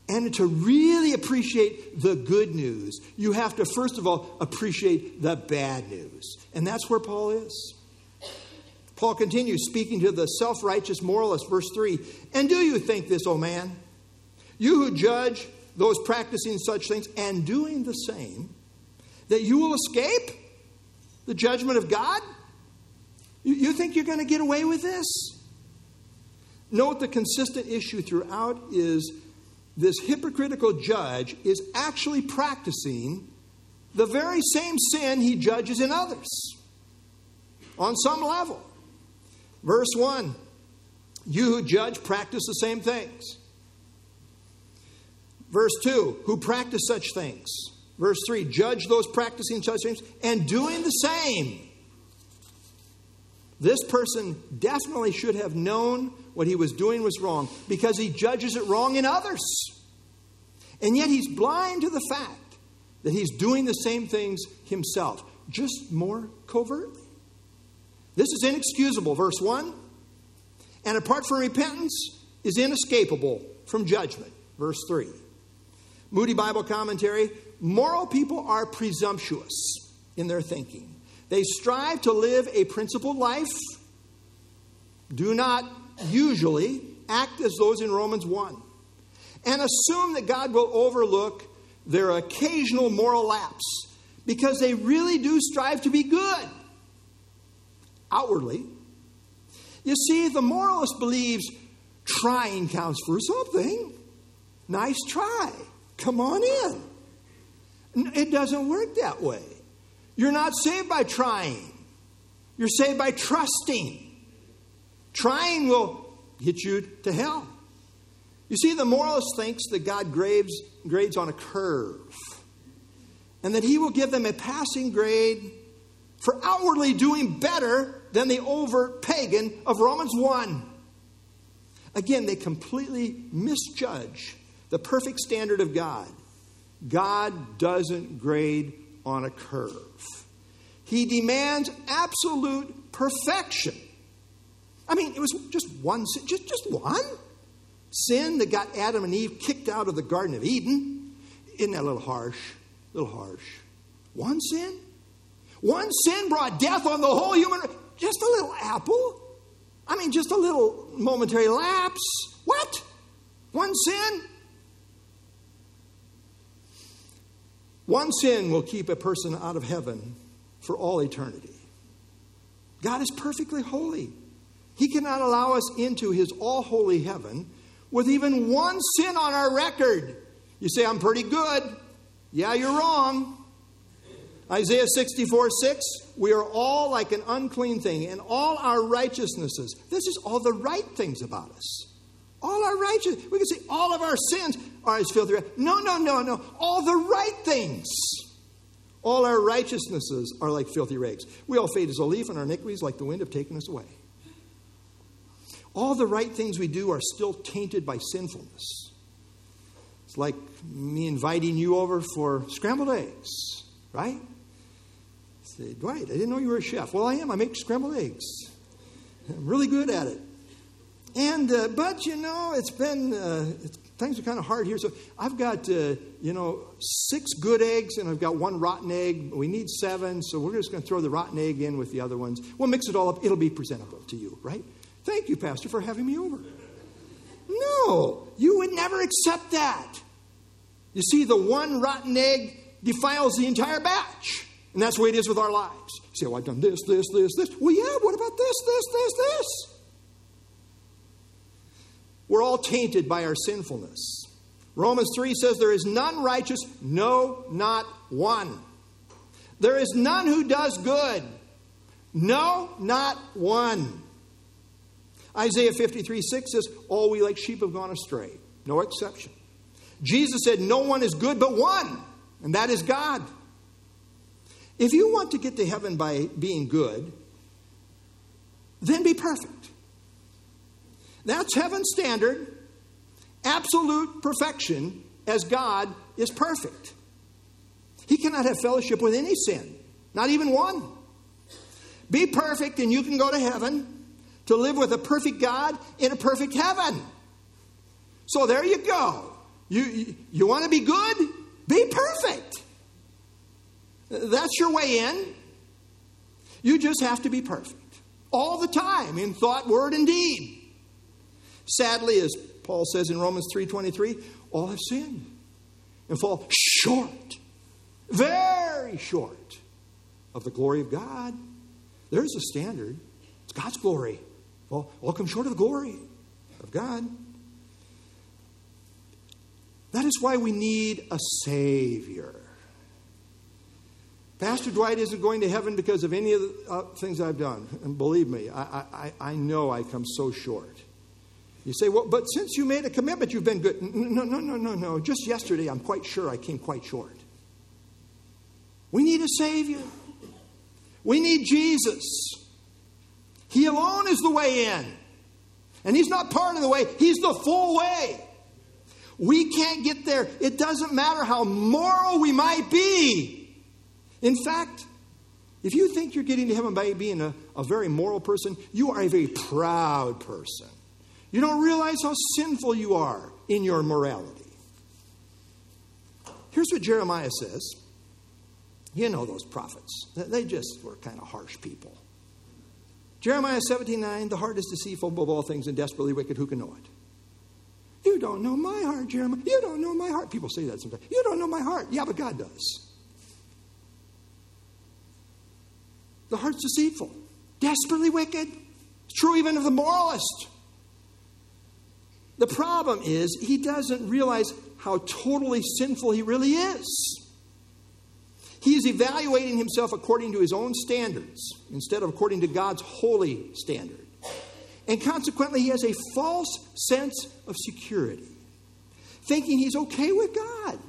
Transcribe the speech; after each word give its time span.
And 0.10 0.34
to 0.36 0.46
really 0.46 1.14
appreciate 1.14 2.02
the 2.02 2.16
good 2.16 2.56
news, 2.56 3.00
you 3.18 3.34
have 3.34 3.56
to, 3.58 3.66
first 3.66 3.98
of 3.98 4.08
all, 4.08 4.38
appreciate 4.40 5.22
the 5.22 5.36
bad 5.36 5.90
news. 5.90 6.38
And 6.54 6.66
that's 6.66 6.90
where 6.90 7.00
Paul 7.00 7.32
is. 7.32 7.76
Paul 8.96 9.16
continues 9.16 9.66
speaking 9.70 10.00
to 10.02 10.12
the 10.12 10.26
self 10.26 10.64
righteous 10.64 11.02
moralist, 11.02 11.50
verse 11.50 11.70
3 11.76 12.00
And 12.34 12.50
do 12.50 12.56
you 12.56 12.80
think 12.80 13.10
this, 13.10 13.28
O 13.28 13.38
man? 13.38 13.76
You 14.58 14.86
who 14.86 14.96
judge 14.96 15.48
those 15.76 15.98
practicing 16.06 16.58
such 16.58 16.88
things 16.88 17.08
and 17.16 17.46
doing 17.46 17.84
the 17.84 17.94
same, 17.94 18.50
that 19.28 19.44
you 19.44 19.60
will 19.60 19.76
escape 19.76 20.32
the 21.28 21.36
judgment 21.36 21.78
of 21.78 21.90
God? 21.90 22.22
You, 23.44 23.54
you 23.54 23.74
think 23.74 23.96
you're 23.96 24.06
going 24.06 24.18
to 24.18 24.26
get 24.26 24.42
away 24.42 24.64
with 24.64 24.82
this? 24.82 25.37
Note 26.72 27.00
the 27.00 27.08
consistent 27.08 27.68
issue 27.68 28.02
throughout 28.02 28.62
is 28.72 29.12
this 29.78 29.96
hypocritical 30.04 30.74
judge 30.74 31.36
is 31.44 31.62
actually 31.74 32.22
practicing 32.22 33.28
the 33.96 34.06
very 34.06 34.42
same 34.54 34.76
sin 34.92 35.22
he 35.22 35.36
judges 35.36 35.80
in 35.80 35.92
others 35.92 36.28
on 37.80 37.96
some 37.96 38.22
level. 38.22 38.62
Verse 39.64 39.90
1 39.96 40.36
You 41.26 41.46
who 41.46 41.64
judge 41.64 42.04
practice 42.04 42.44
the 42.48 42.54
same 42.54 42.82
things. 42.82 43.38
Verse 45.52 45.74
2 45.84 46.22
Who 46.26 46.38
practice 46.38 46.82
such 46.88 47.14
things. 47.14 47.48
Verse 47.98 48.18
3 48.28 48.46
Judge 48.46 48.88
those 48.88 49.08
practicing 49.08 49.62
such 49.62 49.80
things 49.84 50.02
and 50.24 50.48
doing 50.48 50.84
the 50.84 50.90
same. 50.90 51.67
This 53.60 53.84
person 53.86 54.42
definitely 54.60 55.12
should 55.12 55.36
have 55.36 55.56
known 55.56 56.12
what 56.34 56.48
he 56.48 56.56
was 56.56 56.72
doing 56.72 57.02
was 57.02 57.20
wrong 57.20 57.50
because 57.68 57.98
he 57.98 58.10
judges 58.10 58.56
it 58.56 58.66
wrong 58.68 58.96
in 58.96 59.06
others. 59.06 59.42
And 60.82 60.96
yet 60.96 61.10
he's 61.10 61.28
blind 61.28 61.82
to 61.82 61.90
the 61.90 62.02
fact 62.10 62.56
that 63.04 63.14
he's 63.14 63.32
doing 63.32 63.66
the 63.66 63.74
same 63.74 64.08
things 64.08 64.42
himself, 64.66 65.24
just 65.50 65.92
more 65.92 66.30
covertly. 66.46 67.02
This 68.16 68.28
is 68.28 68.44
inexcusable, 68.44 69.16
verse 69.16 69.40
1. 69.42 69.74
And 70.86 70.98
apart 70.98 71.26
from 71.28 71.40
repentance, 71.40 72.18
is 72.48 72.58
inescapable 72.58 73.42
from 73.66 73.86
judgment, 73.86 74.32
verse 74.58 74.78
3. 74.88 75.08
Moody 76.12 76.34
Bible 76.34 76.64
commentary 76.64 77.30
moral 77.60 78.08
people 78.08 78.48
are 78.48 78.66
presumptuous 78.66 79.92
in 80.16 80.28
their 80.28 80.42
thinking. 80.42 80.97
They 81.30 81.44
strive 81.44 82.02
to 82.02 82.14
live 82.14 82.48
a 82.54 82.66
principled 82.66 83.18
life, 83.18 83.48
do 85.14 85.34
not 85.34 85.66
usually 86.06 86.82
act 87.10 87.42
as 87.42 87.54
those 87.60 87.82
in 87.82 87.92
Romans 87.92 88.26
1, 88.26 88.62
and 89.46 89.62
assume 89.62 90.14
that 90.14 90.26
God 90.26 90.54
will 90.54 90.70
overlook 90.74 91.44
their 91.86 92.12
occasional 92.12 92.90
moral 92.90 93.28
lapse 93.28 93.96
because 94.26 94.60
they 94.60 94.74
really 94.74 95.18
do 95.18 95.40
strive 95.40 95.82
to 95.84 95.90
be 95.90 96.04
good 96.04 96.46
outwardly. 98.12 98.64
You 99.84 99.96
see, 99.96 100.28
the 100.28 100.42
moralist 100.42 100.96
believes 101.00 101.46
trying 102.04 102.68
counts 102.68 103.00
for 103.06 103.20
something. 103.20 103.94
Nice 104.68 104.98
try. 105.08 105.52
Come 105.98 106.20
on 106.20 106.44
in. 106.44 108.12
It 108.14 108.32
doesn't 108.32 108.68
work 108.68 108.96
that 108.96 109.22
way. 109.22 109.42
You're 110.18 110.34
not 110.34 110.52
saved 110.62 110.90
by 110.90 111.04
trying, 111.04 111.72
you're 112.58 112.68
saved 112.68 112.98
by 112.98 113.12
trusting. 113.12 114.04
Trying 115.14 115.68
will 115.68 116.14
get 116.40 116.64
you 116.64 116.82
to 117.04 117.12
hell. 117.12 117.48
You 118.50 118.58
see, 118.58 118.76
the 118.76 118.86
moralist 118.86 119.28
thinks 119.36 119.64
that 119.72 119.80
God 119.80 120.14
grades, 120.14 120.54
grades 120.88 121.18
on 121.18 121.28
a 121.28 121.34
curve 121.34 122.14
and 123.44 123.56
that 123.56 123.64
he 123.64 123.78
will 123.78 123.90
give 123.90 124.12
them 124.12 124.26
a 124.26 124.34
passing 124.34 124.92
grade 124.92 125.52
for 126.18 126.40
outwardly 126.44 126.94
doing 126.94 127.40
better 127.40 128.02
than 128.12 128.28
the 128.28 128.40
overt 128.40 129.02
pagan 129.02 129.54
of 129.66 129.80
Romans 129.80 130.12
1. 130.14 130.64
Again, 131.96 132.26
they 132.26 132.36
completely 132.36 133.24
misjudge 133.32 134.36
the 134.70 134.80
perfect 134.80 135.20
standard 135.20 135.62
of 135.62 135.74
God. 135.74 136.08
God 136.88 137.58
doesn't 137.58 138.20
grade 138.20 138.74
on 139.08 139.24
a 139.24 139.30
curve. 139.30 139.74
He 140.84 141.06
demands 141.06 141.72
absolute 141.88 142.92
perfection. 142.92 143.74
I 144.88 144.96
mean, 144.96 145.14
it 145.16 145.20
was 145.20 145.32
just 145.50 145.70
one 145.82 146.06
sin, 146.06 146.28
just, 146.28 146.48
just 146.48 146.72
one 146.72 147.02
sin 147.92 148.38
that 148.40 148.52
got 148.52 148.76
Adam 148.78 149.04
and 149.04 149.14
Eve 149.14 149.40
kicked 149.40 149.70
out 149.70 149.88
of 149.88 149.96
the 149.96 150.02
Garden 150.02 150.36
of 150.36 150.44
Eden. 150.44 151.16
Isn't 151.58 151.72
that 151.72 151.82
a 151.82 151.84
little 151.84 152.02
harsh? 152.02 152.38
A 152.94 152.98
little 152.98 153.14
harsh. 153.14 153.44
One 154.14 154.40
sin? 154.42 154.78
One 155.62 155.90
sin 156.06 156.30
brought 156.30 156.60
death 156.60 156.86
on 156.86 157.02
the 157.02 157.08
whole 157.08 157.34
human 157.34 157.62
race. 157.62 157.72
Just 157.98 158.22
a 158.22 158.26
little 158.26 158.54
apple? 158.62 159.22
I 159.88 159.96
mean, 159.96 160.12
just 160.12 160.32
a 160.32 160.38
little 160.38 160.88
momentary 160.94 161.48
lapse. 161.48 162.02
What? 162.46 162.84
One 163.54 163.74
sin? 163.74 164.22
One 167.88 168.12
sin 168.12 168.52
will 168.52 168.62
keep 168.62 168.90
a 168.90 168.96
person 168.96 169.36
out 169.42 169.56
of 169.56 169.64
heaven 169.64 170.16
for 170.60 170.78
all 170.78 171.00
eternity. 171.00 171.56
God 172.84 173.02
is 173.02 173.10
perfectly 173.10 173.64
holy. 173.64 174.10
He 174.76 174.90
cannot 174.90 175.22
allow 175.22 175.54
us 175.54 175.78
into 175.80 176.12
his 176.12 176.32
all 176.40 176.62
holy 176.62 177.02
heaven 177.02 177.50
with 177.90 178.10
even 178.10 178.50
one 178.50 178.80
sin 178.98 179.16
on 179.18 179.34
our 179.34 179.56
record. 179.56 180.16
You 180.60 180.70
say, 180.70 180.86
I'm 180.86 181.00
pretty 181.00 181.24
good. 181.24 181.64
Yeah, 182.32 182.54
you're 182.54 182.78
wrong. 182.78 183.46
Isaiah 184.52 184.86
64 184.94 185.50
6, 185.50 185.82
we 186.18 186.34
are 186.34 186.44
all 186.44 186.92
like 186.92 187.12
an 187.12 187.24
unclean 187.28 187.80
thing, 187.80 188.06
and 188.06 188.22
all 188.22 188.58
our 188.58 188.86
righteousnesses. 188.86 189.76
This 189.90 190.08
is 190.08 190.20
all 190.24 190.40
the 190.40 190.54
right 190.54 190.86
things 190.96 191.22
about 191.22 191.52
us. 191.52 191.87
All 192.42 192.64
our 192.64 192.78
righteous, 192.78 193.16
we 193.32 193.40
can 193.40 193.48
say 193.48 193.58
all 193.70 193.94
of 193.94 194.02
our 194.02 194.16
sins 194.32 194.58
are 194.84 194.98
as 194.98 195.10
filthy. 195.12 195.34
No, 195.58 195.80
no, 195.80 195.98
no, 195.98 196.22
no. 196.22 196.42
All 196.60 196.84
the 196.84 196.96
right 196.96 197.36
things. 197.44 197.88
All 199.02 199.26
our 199.26 199.40
righteousnesses 199.40 200.38
are 200.42 200.50
like 200.50 200.68
filthy 200.68 200.98
rags. 200.98 201.26
We 201.48 201.58
all 201.58 201.68
fade 201.74 201.90
as 201.90 201.98
a 201.98 202.04
leaf, 202.04 202.30
and 202.30 202.38
our 202.38 202.44
iniquities, 202.44 202.82
like 202.82 202.98
the 202.98 203.06
wind, 203.06 203.22
have 203.22 203.30
taken 203.30 203.58
us 203.58 203.70
away. 203.70 203.86
All 205.74 205.96
the 205.96 206.08
right 206.08 206.32
things 206.32 206.60
we 206.60 206.68
do 206.68 206.92
are 206.92 207.00
still 207.02 207.34
tainted 207.34 207.86
by 207.86 208.00
sinfulness. 208.12 208.92
It's 210.06 210.18
like 210.18 210.36
me 210.64 211.08
inviting 211.08 211.58
you 211.58 211.78
over 211.78 212.02
for 212.16 212.46
scrambled 212.50 212.90
eggs, 212.90 213.64
right? 213.94 214.20
Say, 215.44 215.74
Dwight, 215.74 216.04
I 216.04 216.14
didn't 216.14 216.30
know 216.30 216.38
you 216.38 216.50
were 216.50 216.58
a 216.58 216.62
chef. 216.62 216.94
Well, 216.94 217.06
I 217.06 217.16
am. 217.16 217.32
I 217.32 217.36
make 217.36 217.56
scrambled 217.56 217.96
eggs. 217.96 218.26
I'm 219.30 219.46
really 219.46 219.68
good 219.68 219.90
at 219.90 220.08
it. 220.08 220.20
And 221.18 221.52
uh, 221.52 221.68
but 221.70 222.06
you 222.06 222.16
know, 222.16 222.54
it's 222.56 222.70
been 222.70 223.12
uh, 223.12 223.52
it's, 223.64 223.78
things 223.98 224.20
are 224.20 224.22
kind 224.22 224.38
of 224.38 224.46
hard 224.46 224.68
here. 224.68 224.78
So 224.78 224.92
I've 225.18 225.36
got 225.36 225.68
uh, 225.68 225.96
you 226.22 226.34
know 226.34 226.62
six 226.80 227.34
good 227.34 227.62
eggs, 227.64 227.98
and 227.98 228.08
I've 228.08 228.20
got 228.20 228.36
one 228.36 228.60
rotten 228.60 228.92
egg. 228.92 229.34
We 229.34 229.48
need 229.48 229.68
seven, 229.68 230.22
so 230.22 230.40
we're 230.40 230.54
just 230.54 230.70
going 230.70 230.84
to 230.84 230.88
throw 230.88 231.02
the 231.02 231.10
rotten 231.10 231.40
egg 231.40 231.62
in 231.62 231.78
with 231.78 231.92
the 231.92 232.02
other 232.02 232.18
ones. 232.18 232.40
We'll 232.60 232.70
mix 232.70 232.88
it 232.88 232.96
all 232.96 233.10
up. 233.10 233.26
It'll 233.26 233.36
be 233.36 233.50
presentable 233.50 234.00
to 234.10 234.16
you, 234.16 234.38
right? 234.44 234.64
Thank 235.06 235.28
you, 235.28 235.38
Pastor, 235.38 235.70
for 235.70 235.82
having 235.82 236.06
me 236.06 236.20
over. 236.20 236.38
No, 237.50 238.28
you 238.38 238.60
would 238.60 238.74
never 238.74 239.02
accept 239.02 239.52
that. 239.52 240.00
You 240.94 241.02
see, 241.02 241.24
the 241.24 241.38
one 241.38 241.82
rotten 241.82 242.16
egg 242.16 242.60
defiles 242.84 243.38
the 243.38 243.48
entire 243.48 243.80
batch. 243.80 244.46
And 244.74 244.82
that's 244.82 244.98
the 244.98 245.04
way 245.04 245.10
it 245.10 245.16
is 245.16 245.28
with 245.28 245.38
our 245.38 245.52
lives. 245.52 245.94
You 246.12 246.16
say, 246.16 246.26
oh, 246.28 246.36
I've 246.36 246.46
done 246.46 246.62
this, 246.62 246.80
this, 246.88 247.06
this, 247.14 247.32
this. 247.36 247.50
Well, 247.60 247.74
yeah, 247.74 247.98
what 248.02 248.14
about 248.14 248.38
this, 248.38 248.54
this, 248.66 248.84
this, 248.94 249.14
this? 249.14 249.77
We're 252.28 252.44
all 252.44 252.58
tainted 252.58 253.08
by 253.08 253.26
our 253.26 253.36
sinfulness. 253.36 254.26
Romans 254.76 255.10
3 255.16 255.34
says, 255.34 255.58
There 255.58 255.72
is 255.72 255.86
none 255.86 256.24
righteous, 256.24 256.60
no, 256.82 257.46
not 257.50 257.86
one. 258.10 258.60
There 259.60 259.78
is 259.78 259.94
none 259.96 260.28
who 260.28 260.48
does 260.48 260.78
good, 260.78 261.24
no, 262.14 262.70
not 262.80 263.18
one. 263.34 264.04
Isaiah 265.36 265.74
53 265.74 266.22
6 266.22 266.52
says, 266.52 266.68
All 266.90 267.10
we 267.10 267.22
like 267.22 267.38
sheep 267.38 267.62
have 267.62 267.74
gone 267.74 267.92
astray, 267.92 268.32
no 268.66 268.82
exception. 268.82 269.32
Jesus 270.04 270.42
said, 270.44 270.60
No 270.60 270.80
one 270.80 271.02
is 271.02 271.14
good 271.14 271.40
but 271.40 271.58
one, 271.58 272.02
and 272.44 272.56
that 272.56 272.70
is 272.70 272.82
God. 272.82 273.24
If 274.78 274.94
you 274.94 275.12
want 275.12 275.32
to 275.32 275.40
get 275.40 275.58
to 275.58 275.66
heaven 275.66 275.98
by 275.98 276.30
being 276.38 276.68
good, 276.68 277.12
then 278.82 279.04
be 279.04 279.16
perfect. 279.16 279.70
That's 281.28 281.54
heaven's 281.56 281.90
standard. 281.94 282.48
Absolute 283.44 284.24
perfection 284.24 285.04
as 285.28 285.44
God 285.44 285.94
is 286.16 286.32
perfect. 286.32 286.94
He 288.08 288.18
cannot 288.18 288.46
have 288.46 288.60
fellowship 288.62 289.02
with 289.02 289.14
any 289.14 289.36
sin 289.36 289.76
Not 290.14 290.30
even 290.30 290.52
one. 290.52 290.82
Be 292.10 292.26
perfect 292.28 292.80
and 292.80 292.92
you 292.92 293.04
can 293.04 293.18
go 293.18 293.30
to 293.30 293.38
heaven 293.38 294.06
to 294.46 294.56
live 294.56 294.78
with 294.78 294.94
a 294.94 294.98
perfect 294.98 295.42
God 295.42 295.78
in 296.00 296.14
a 296.14 296.16
perfect 296.16 296.54
heaven. 296.54 297.02
So 298.28 298.48
there 298.48 298.64
you 298.64 298.78
go. 298.78 299.34
You, 299.68 299.84
you, 299.84 300.16
you 300.32 300.48
want 300.48 300.64
to 300.64 300.70
be 300.70 300.80
good? 300.80 301.18
Be 301.68 301.92
perfect. 301.92 302.56
That's 304.10 304.58
your 304.58 304.74
way 304.74 305.00
in. 305.00 305.26
You 306.64 306.80
just 306.80 307.02
have 307.02 307.24
to 307.24 307.30
be 307.30 307.42
perfect 307.42 307.76
all 308.32 308.60
the 308.60 308.68
time 308.68 309.18
in 309.18 309.34
thought, 309.34 309.68
word, 309.68 309.94
and 309.94 310.08
deed. 310.08 310.57
Sadly, 311.68 312.20
as 312.20 312.34
Paul 312.64 312.86
says 312.86 313.10
in 313.10 313.20
Romans 313.20 313.48
3:23, 313.52 314.24
all 314.52 314.68
have 314.68 314.80
sinned 314.90 315.26
and 316.10 316.20
fall 316.20 316.48
short, 316.50 317.38
very 318.10 318.98
short 318.98 319.58
of 320.34 320.44
the 320.44 320.52
glory 320.52 320.82
of 320.82 320.90
God. 320.90 321.34
There's 322.10 322.34
a 322.36 322.42
standard. 322.42 322.98
It's 323.44 323.54
God's 323.54 323.78
glory. 323.78 324.20
Well, 324.70 324.90
all 325.02 325.14
come 325.14 325.28
short 325.28 325.46
of 325.46 325.54
the 325.54 325.58
glory 325.58 325.96
of 326.62 326.72
God. 326.72 327.06
That 329.92 330.06
is 330.06 330.22
why 330.22 330.38
we 330.38 330.52
need 330.52 331.08
a 331.12 331.18
Savior. 331.44 332.36
Pastor 334.40 334.70
Dwight 334.70 335.00
isn't 335.00 335.22
going 335.22 335.42
to 335.42 335.50
heaven 335.50 335.76
because 335.76 336.04
of 336.04 336.14
any 336.14 336.34
of 336.34 336.42
the 336.42 336.56
uh, 336.70 336.82
things 336.96 337.20
I've 337.20 337.40
done. 337.40 337.68
And 337.84 337.98
believe 337.98 338.28
me, 338.28 338.50
I, 338.50 338.84
I, 338.94 339.14
I 339.20 339.34
know 339.34 339.72
I 339.72 339.82
come 339.82 340.06
so 340.06 340.32
short. 340.32 340.84
You 341.68 341.74
say, 341.74 341.90
well, 341.90 342.08
but 342.08 342.24
since 342.28 342.56
you 342.56 342.64
made 342.64 342.86
a 342.86 342.90
commitment, 342.90 343.34
you've 343.34 343.44
been 343.44 343.60
good. 343.60 343.82
No, 343.82 344.24
no, 344.24 344.40
no, 344.40 344.56
no, 344.56 344.74
no. 344.74 345.00
Just 345.02 345.28
yesterday, 345.28 345.68
I'm 345.68 345.82
quite 345.82 346.06
sure 346.06 346.30
I 346.30 346.38
came 346.38 346.58
quite 346.58 346.86
short. 346.86 347.12
We 348.90 349.04
need 349.04 349.20
a 349.20 349.28
Savior. 349.38 349.82
We 351.04 351.20
need 351.20 351.46
Jesus. 351.46 352.06
He 353.50 353.66
alone 353.66 354.08
is 354.08 354.20
the 354.20 354.30
way 354.30 354.68
in. 354.68 354.86
And 355.84 355.94
He's 355.94 356.08
not 356.08 356.32
part 356.32 356.56
of 356.56 356.62
the 356.62 356.70
way, 356.70 356.86
He's 357.00 357.18
the 357.18 357.34
full 357.34 357.78
way. 357.78 358.18
We 359.18 359.54
can't 359.54 359.84
get 359.84 360.06
there. 360.06 360.30
It 360.40 360.58
doesn't 360.58 360.94
matter 360.94 361.26
how 361.26 361.44
moral 361.44 362.22
we 362.22 362.32
might 362.32 362.72
be. 362.72 363.58
In 364.22 364.38
fact, 364.42 364.86
if 365.64 365.76
you 365.76 365.94
think 365.94 366.16
you're 366.16 366.24
getting 366.24 366.48
to 366.48 366.56
heaven 366.56 366.74
by 366.74 366.94
being 366.94 367.20
a, 367.20 367.34
a 367.58 367.64
very 367.66 367.90
moral 367.90 368.22
person, 368.22 368.56
you 368.72 368.92
are 368.92 369.02
a 369.02 369.10
very 369.10 369.28
proud 369.28 370.22
person. 370.22 370.68
You 371.32 371.42
don't 371.42 371.62
realize 371.62 371.98
how 372.04 372.14
sinful 372.36 372.76
you 372.76 372.96
are 372.96 373.32
in 373.48 373.64
your 373.64 373.84
morality. 373.84 374.46
Here's 376.52 376.68
what 376.72 376.82
Jeremiah 376.82 377.30
says. 377.30 377.76
You 378.94 379.10
know 379.10 379.26
those 379.26 379.44
prophets. 379.44 380.12
They 380.16 380.46
just 380.46 380.80
were 380.84 380.96
kind 380.96 381.20
of 381.20 381.28
harsh 381.28 381.60
people. 381.62 381.96
Jeremiah 383.20 383.60
17 383.62 384.00
9, 384.00 384.30
the 384.30 384.38
heart 384.38 384.58
is 384.58 384.66
deceitful 384.66 385.10
above 385.10 385.30
all 385.30 385.44
things 385.44 385.68
and 385.68 385.76
desperately 385.76 386.14
wicked. 386.14 386.38
Who 386.38 386.48
can 386.48 386.60
know 386.60 386.76
it? 386.78 386.90
You 388.06 388.20
don't 388.20 388.42
know 388.42 388.56
my 388.56 388.82
heart, 388.84 389.08
Jeremiah. 389.08 389.42
You 389.46 389.60
don't 389.62 389.82
know 389.82 389.94
my 389.94 390.10
heart. 390.10 390.32
People 390.32 390.50
say 390.50 390.66
that 390.66 390.82
sometimes. 390.82 391.04
You 391.12 391.22
don't 391.24 391.40
know 391.40 391.48
my 391.48 391.62
heart. 391.62 391.88
Yeah, 391.92 392.06
but 392.06 392.16
God 392.16 392.38
does. 392.38 392.94
The 396.30 396.38
heart's 396.38 396.62
deceitful, 396.62 397.12
desperately 397.60 398.10
wicked. 398.10 398.48
It's 399.06 399.14
true 399.20 399.36
even 399.36 399.58
of 399.58 399.64
the 399.64 399.72
moralist. 399.72 400.48
The 402.38 402.48
problem 402.48 403.02
is 403.04 403.38
he 403.42 403.58
doesn't 403.58 404.10
realize 404.10 404.54
how 404.78 405.00
totally 405.00 405.62
sinful 405.78 406.12
he 406.12 406.22
really 406.22 406.54
is. 406.54 407.24
He 408.62 408.76
is 408.76 408.86
evaluating 408.86 409.58
himself 409.58 409.94
according 409.94 410.34
to 410.34 410.40
his 410.40 410.54
own 410.54 410.74
standards 410.74 411.54
instead 411.72 412.04
of 412.04 412.10
according 412.10 412.42
to 412.42 412.48
God's 412.48 412.82
holy 412.82 413.54
standard. 413.54 414.06
And 414.88 415.02
consequently, 415.02 415.62
he 415.62 415.70
has 415.70 415.84
a 415.84 415.94
false 416.16 416.48
sense 416.76 417.28
of 417.48 417.56
security, 417.58 418.28
thinking 419.24 419.60
he's 419.60 419.76
okay 419.76 420.12
with 420.12 420.34
God. 420.34 420.80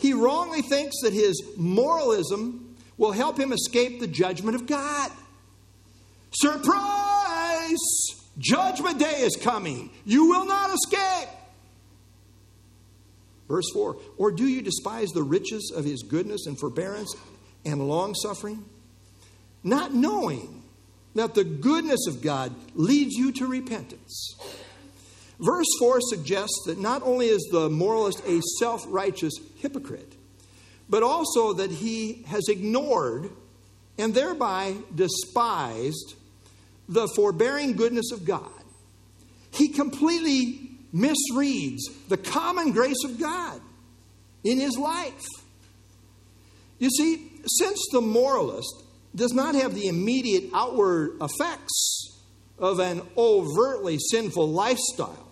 He 0.00 0.12
wrongly 0.12 0.62
thinks 0.62 0.96
that 1.02 1.12
his 1.12 1.40
moralism 1.56 2.76
will 2.98 3.12
help 3.12 3.38
him 3.38 3.52
escape 3.52 4.00
the 4.00 4.08
judgment 4.08 4.56
of 4.56 4.66
God. 4.66 5.10
Surprise! 6.32 7.78
Judgment 8.38 8.98
day 8.98 9.20
is 9.20 9.36
coming. 9.36 9.90
You 10.04 10.28
will 10.28 10.46
not 10.46 10.70
escape. 10.70 11.28
Verse 13.48 13.70
4 13.74 13.96
Or 14.16 14.32
do 14.32 14.46
you 14.46 14.62
despise 14.62 15.08
the 15.10 15.22
riches 15.22 15.72
of 15.74 15.84
his 15.84 16.02
goodness 16.02 16.46
and 16.46 16.58
forbearance 16.58 17.14
and 17.64 17.86
long 17.86 18.14
suffering, 18.14 18.64
not 19.62 19.94
knowing 19.94 20.62
that 21.14 21.34
the 21.34 21.44
goodness 21.44 22.06
of 22.06 22.22
God 22.22 22.54
leads 22.74 23.14
you 23.14 23.32
to 23.32 23.46
repentance. 23.46 24.36
Verse 25.38 25.66
4 25.78 26.00
suggests 26.00 26.62
that 26.66 26.78
not 26.78 27.02
only 27.02 27.26
is 27.26 27.46
the 27.50 27.68
moralist 27.68 28.22
a 28.26 28.40
self 28.58 28.84
righteous 28.88 29.34
hypocrite, 29.58 30.14
but 30.88 31.02
also 31.02 31.52
that 31.54 31.70
he 31.70 32.24
has 32.28 32.48
ignored 32.48 33.30
and 33.98 34.14
thereby 34.14 34.76
despised 34.94 36.14
the 36.92 37.08
forbearing 37.16 37.74
goodness 37.74 38.12
of 38.12 38.24
God. 38.24 38.50
He 39.52 39.68
completely 39.68 40.70
misreads 40.94 41.80
the 42.08 42.16
common 42.16 42.72
grace 42.72 43.04
of 43.04 43.18
God 43.18 43.60
in 44.44 44.60
his 44.60 44.76
life. 44.76 45.24
You 46.78 46.90
see, 46.90 47.30
since 47.46 47.78
the 47.92 48.00
moralist 48.00 48.82
does 49.14 49.32
not 49.32 49.54
have 49.54 49.74
the 49.74 49.88
immediate 49.88 50.50
outward 50.54 51.16
effects 51.20 52.20
of 52.58 52.78
an 52.78 53.02
overtly 53.16 53.98
sinful 54.10 54.48
lifestyle 54.48 55.28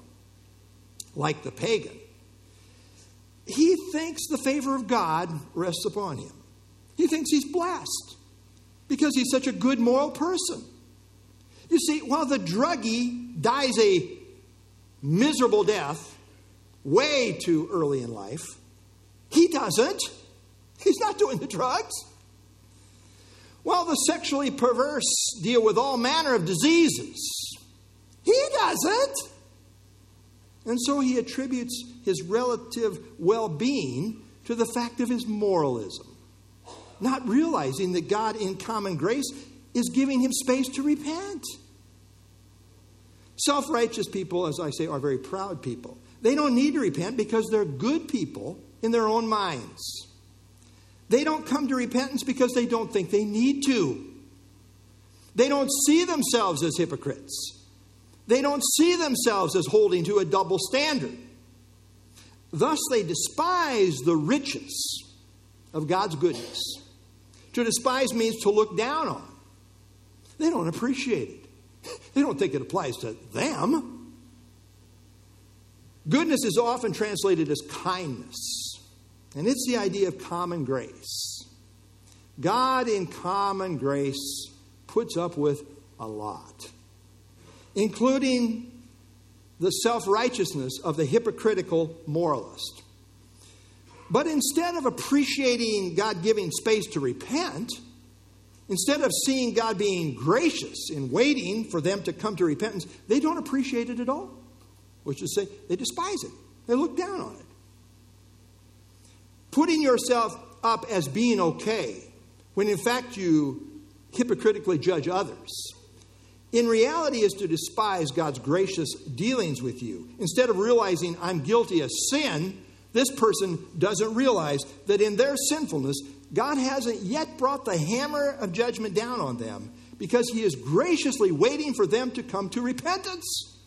like 1.14 1.42
the 1.42 1.50
pagan. 1.50 1.96
He 3.46 3.76
thinks 3.92 4.26
the 4.28 4.38
favor 4.38 4.74
of 4.74 4.86
God 4.86 5.28
rests 5.54 5.84
upon 5.86 6.18
him. 6.18 6.32
He 6.96 7.06
thinks 7.06 7.30
he's 7.30 7.50
blessed 7.50 8.16
because 8.88 9.14
he's 9.14 9.30
such 9.30 9.46
a 9.46 9.52
good 9.52 9.78
moral 9.78 10.10
person. 10.10 10.62
You 11.70 11.78
see, 11.78 12.00
while 12.00 12.26
the 12.26 12.38
druggie 12.38 13.40
dies 13.40 13.78
a 13.78 14.18
miserable 15.02 15.64
death 15.64 16.18
way 16.84 17.38
too 17.40 17.68
early 17.72 18.02
in 18.02 18.12
life, 18.12 18.44
he 19.30 19.48
doesn't. 19.48 20.02
He's 20.78 20.98
not 20.98 21.18
doing 21.18 21.38
the 21.38 21.46
drugs. 21.46 21.94
While 23.62 23.84
the 23.84 23.94
sexually 23.94 24.50
perverse 24.50 25.38
deal 25.42 25.62
with 25.62 25.78
all 25.78 25.96
manner 25.96 26.34
of 26.34 26.44
diseases, 26.44 27.58
he 28.24 28.42
doesn't. 28.58 29.18
And 30.66 30.78
so 30.80 31.00
he 31.00 31.18
attributes 31.18 31.84
his 32.04 32.22
relative 32.22 32.98
well 33.18 33.48
being 33.48 34.22
to 34.46 34.54
the 34.54 34.66
fact 34.66 35.00
of 35.00 35.08
his 35.08 35.26
moralism, 35.26 36.16
not 37.00 37.28
realizing 37.28 37.92
that 37.92 38.08
God, 38.08 38.36
in 38.36 38.56
common 38.56 38.96
grace, 38.96 39.30
is 39.74 39.90
giving 39.90 40.20
him 40.20 40.32
space 40.32 40.68
to 40.68 40.82
repent. 40.82 41.44
Self 43.36 43.70
righteous 43.70 44.08
people, 44.08 44.46
as 44.46 44.60
I 44.60 44.70
say, 44.70 44.86
are 44.86 44.98
very 44.98 45.18
proud 45.18 45.62
people. 45.62 45.96
They 46.22 46.34
don't 46.34 46.54
need 46.54 46.74
to 46.74 46.80
repent 46.80 47.16
because 47.16 47.48
they're 47.50 47.64
good 47.64 48.08
people 48.08 48.58
in 48.82 48.90
their 48.90 49.06
own 49.06 49.26
minds. 49.26 50.08
They 51.08 51.24
don't 51.24 51.46
come 51.46 51.68
to 51.68 51.74
repentance 51.74 52.22
because 52.22 52.52
they 52.52 52.66
don't 52.66 52.92
think 52.92 53.10
they 53.10 53.24
need 53.24 53.64
to. 53.66 54.06
They 55.34 55.48
don't 55.48 55.70
see 55.86 56.04
themselves 56.04 56.62
as 56.62 56.76
hypocrites. 56.76 57.58
They 58.26 58.42
don't 58.42 58.62
see 58.76 58.96
themselves 58.96 59.56
as 59.56 59.66
holding 59.66 60.04
to 60.04 60.18
a 60.18 60.24
double 60.24 60.58
standard. 60.58 61.16
Thus, 62.52 62.78
they 62.90 63.02
despise 63.02 63.96
the 64.04 64.16
riches 64.16 65.04
of 65.72 65.88
God's 65.88 66.16
goodness. 66.16 66.60
To 67.54 67.64
despise 67.64 68.12
means 68.12 68.42
to 68.42 68.50
look 68.50 68.76
down 68.76 69.08
on. 69.08 69.29
They 70.40 70.48
don't 70.48 70.68
appreciate 70.68 71.28
it, 71.28 71.94
they 72.14 72.22
don't 72.22 72.38
think 72.38 72.54
it 72.54 72.62
applies 72.62 72.96
to 72.98 73.14
them. 73.34 74.14
Goodness 76.08 76.44
is 76.44 76.56
often 76.56 76.92
translated 76.92 77.50
as 77.50 77.60
kindness. 77.68 78.80
And 79.36 79.46
it's 79.46 79.64
the 79.68 79.76
idea 79.76 80.08
of 80.08 80.18
common 80.18 80.64
grace. 80.64 81.44
God, 82.40 82.88
in 82.88 83.06
common 83.06 83.76
grace, 83.76 84.50
puts 84.86 85.16
up 85.18 85.36
with 85.36 85.62
a 86.00 86.06
lot, 86.06 86.70
including 87.74 88.72
the 89.60 89.70
self 89.70 90.08
righteousness 90.08 90.80
of 90.82 90.96
the 90.96 91.04
hypocritical 91.04 91.94
moralist. 92.06 92.82
But 94.10 94.26
instead 94.26 94.74
of 94.74 94.86
appreciating 94.86 95.96
God 95.96 96.22
giving 96.22 96.50
space 96.50 96.86
to 96.92 97.00
repent, 97.00 97.72
instead 98.70 99.02
of 99.02 99.10
seeing 99.26 99.52
God 99.52 99.76
being 99.76 100.14
gracious 100.14 100.88
in 100.90 101.10
waiting 101.10 101.64
for 101.64 101.80
them 101.80 102.02
to 102.04 102.12
come 102.12 102.36
to 102.36 102.44
repentance, 102.44 102.86
they 103.08 103.20
don't 103.20 103.36
appreciate 103.36 103.90
it 103.90 104.00
at 104.00 104.08
all, 104.08 104.30
which 105.02 105.22
is 105.22 105.34
say, 105.34 105.46
they 105.68 105.76
despise 105.76 106.24
it, 106.24 106.30
they 106.66 106.74
look 106.74 106.96
down 106.96 107.20
on 107.20 107.34
it. 107.34 107.46
Putting 109.50 109.82
yourself 109.82 110.38
up 110.62 110.86
as 110.90 111.08
being 111.08 111.40
okay 111.40 111.96
when 112.54 112.68
in 112.68 112.78
fact 112.78 113.16
you 113.16 113.82
hypocritically 114.12 114.78
judge 114.78 115.08
others, 115.08 115.74
in 116.52 116.66
reality 116.66 117.18
is 117.18 117.32
to 117.34 117.46
despise 117.46 118.10
God's 118.10 118.38
gracious 118.38 118.94
dealings 118.94 119.62
with 119.62 119.82
you. 119.82 120.08
Instead 120.18 120.50
of 120.50 120.58
realizing 120.58 121.16
I'm 121.20 121.40
guilty 121.40 121.80
of 121.80 121.90
sin, 122.10 122.60
this 122.92 123.10
person 123.10 123.58
doesn't 123.78 124.14
realize 124.14 124.60
that 124.86 125.00
in 125.00 125.16
their 125.16 125.36
sinfulness, 125.36 126.00
God 126.32 126.58
hasn't 126.58 127.02
yet 127.02 127.38
brought 127.38 127.64
the 127.64 127.76
hammer 127.76 128.30
of 128.30 128.52
judgment 128.52 128.94
down 128.94 129.20
on 129.20 129.36
them 129.36 129.72
because 129.98 130.30
he 130.30 130.42
is 130.42 130.54
graciously 130.54 131.32
waiting 131.32 131.74
for 131.74 131.86
them 131.86 132.10
to 132.12 132.22
come 132.22 132.48
to 132.50 132.62
repentance. 132.62 133.58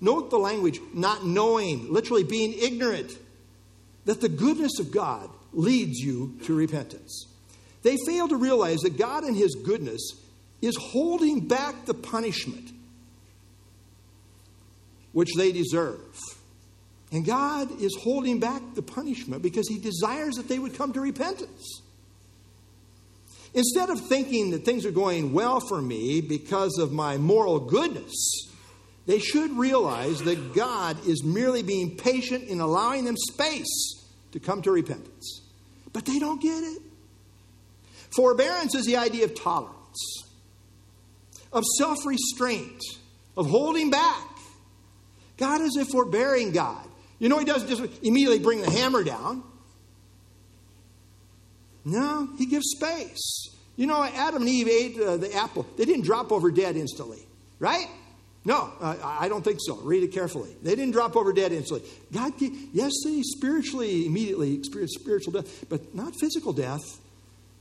Note 0.00 0.30
the 0.30 0.38
language, 0.38 0.80
not 0.94 1.24
knowing, 1.24 1.92
literally 1.92 2.24
being 2.24 2.52
ignorant, 2.52 3.16
that 4.06 4.20
the 4.20 4.28
goodness 4.28 4.78
of 4.80 4.90
God 4.90 5.28
leads 5.52 5.98
you 5.98 6.38
to 6.44 6.54
repentance. 6.54 7.26
They 7.82 7.96
fail 8.06 8.28
to 8.28 8.36
realize 8.36 8.80
that 8.80 8.98
God, 8.98 9.24
in 9.24 9.34
his 9.34 9.54
goodness, 9.54 10.00
is 10.60 10.76
holding 10.76 11.46
back 11.46 11.86
the 11.86 11.94
punishment 11.94 12.70
which 15.12 15.30
they 15.36 15.52
deserve. 15.52 16.00
And 17.12 17.24
God 17.24 17.80
is 17.80 17.96
holding 18.00 18.38
back 18.38 18.62
the 18.74 18.82
punishment 18.82 19.42
because 19.42 19.68
He 19.68 19.78
desires 19.78 20.36
that 20.36 20.48
they 20.48 20.58
would 20.58 20.74
come 20.74 20.92
to 20.92 21.00
repentance. 21.00 21.82
Instead 23.52 23.90
of 23.90 24.00
thinking 24.00 24.50
that 24.50 24.64
things 24.64 24.86
are 24.86 24.92
going 24.92 25.32
well 25.32 25.58
for 25.60 25.82
me 25.82 26.20
because 26.20 26.78
of 26.78 26.92
my 26.92 27.16
moral 27.16 27.58
goodness, 27.58 28.14
they 29.06 29.18
should 29.18 29.50
realize 29.58 30.20
that 30.22 30.54
God 30.54 31.04
is 31.04 31.24
merely 31.24 31.64
being 31.64 31.96
patient 31.96 32.44
in 32.44 32.60
allowing 32.60 33.04
them 33.04 33.16
space 33.16 34.04
to 34.30 34.38
come 34.38 34.62
to 34.62 34.70
repentance. 34.70 35.40
But 35.92 36.04
they 36.04 36.20
don't 36.20 36.40
get 36.40 36.62
it. 36.62 36.82
Forbearance 38.14 38.74
is 38.76 38.86
the 38.86 38.96
idea 38.96 39.24
of 39.24 39.34
tolerance, 39.34 40.24
of 41.52 41.64
self 41.78 41.98
restraint, 42.06 42.80
of 43.36 43.48
holding 43.48 43.90
back. 43.90 44.28
God 45.36 45.60
is 45.60 45.76
a 45.76 45.84
forbearing 45.84 46.52
God. 46.52 46.86
You 47.20 47.28
know, 47.28 47.38
he 47.38 47.44
doesn't 47.44 47.68
just 47.68 47.82
immediately 48.02 48.40
bring 48.40 48.62
the 48.62 48.70
hammer 48.70 49.04
down. 49.04 49.44
No, 51.84 52.28
he 52.36 52.46
gives 52.46 52.70
space. 52.70 53.50
You 53.76 53.86
know, 53.86 54.02
Adam 54.02 54.42
and 54.42 54.50
Eve 54.50 54.68
ate 54.68 55.00
uh, 55.00 55.16
the 55.16 55.32
apple. 55.34 55.66
They 55.76 55.84
didn't 55.84 56.04
drop 56.04 56.32
over 56.32 56.50
dead 56.50 56.76
instantly, 56.76 57.26
right? 57.58 57.86
No, 58.44 58.72
uh, 58.80 58.96
I 59.02 59.28
don't 59.28 59.44
think 59.44 59.58
so. 59.60 59.76
Read 59.76 60.02
it 60.02 60.12
carefully. 60.12 60.50
They 60.62 60.74
didn't 60.74 60.92
drop 60.92 61.14
over 61.14 61.32
dead 61.32 61.52
instantly. 61.52 61.88
God, 62.10 62.38
gave, 62.38 62.52
yes, 62.72 62.92
they 63.04 63.20
spiritually 63.22 64.06
immediately 64.06 64.54
experienced 64.54 64.98
spiritual 64.98 65.34
death, 65.34 65.68
but 65.68 65.94
not 65.94 66.14
physical 66.18 66.54
death. 66.54 66.80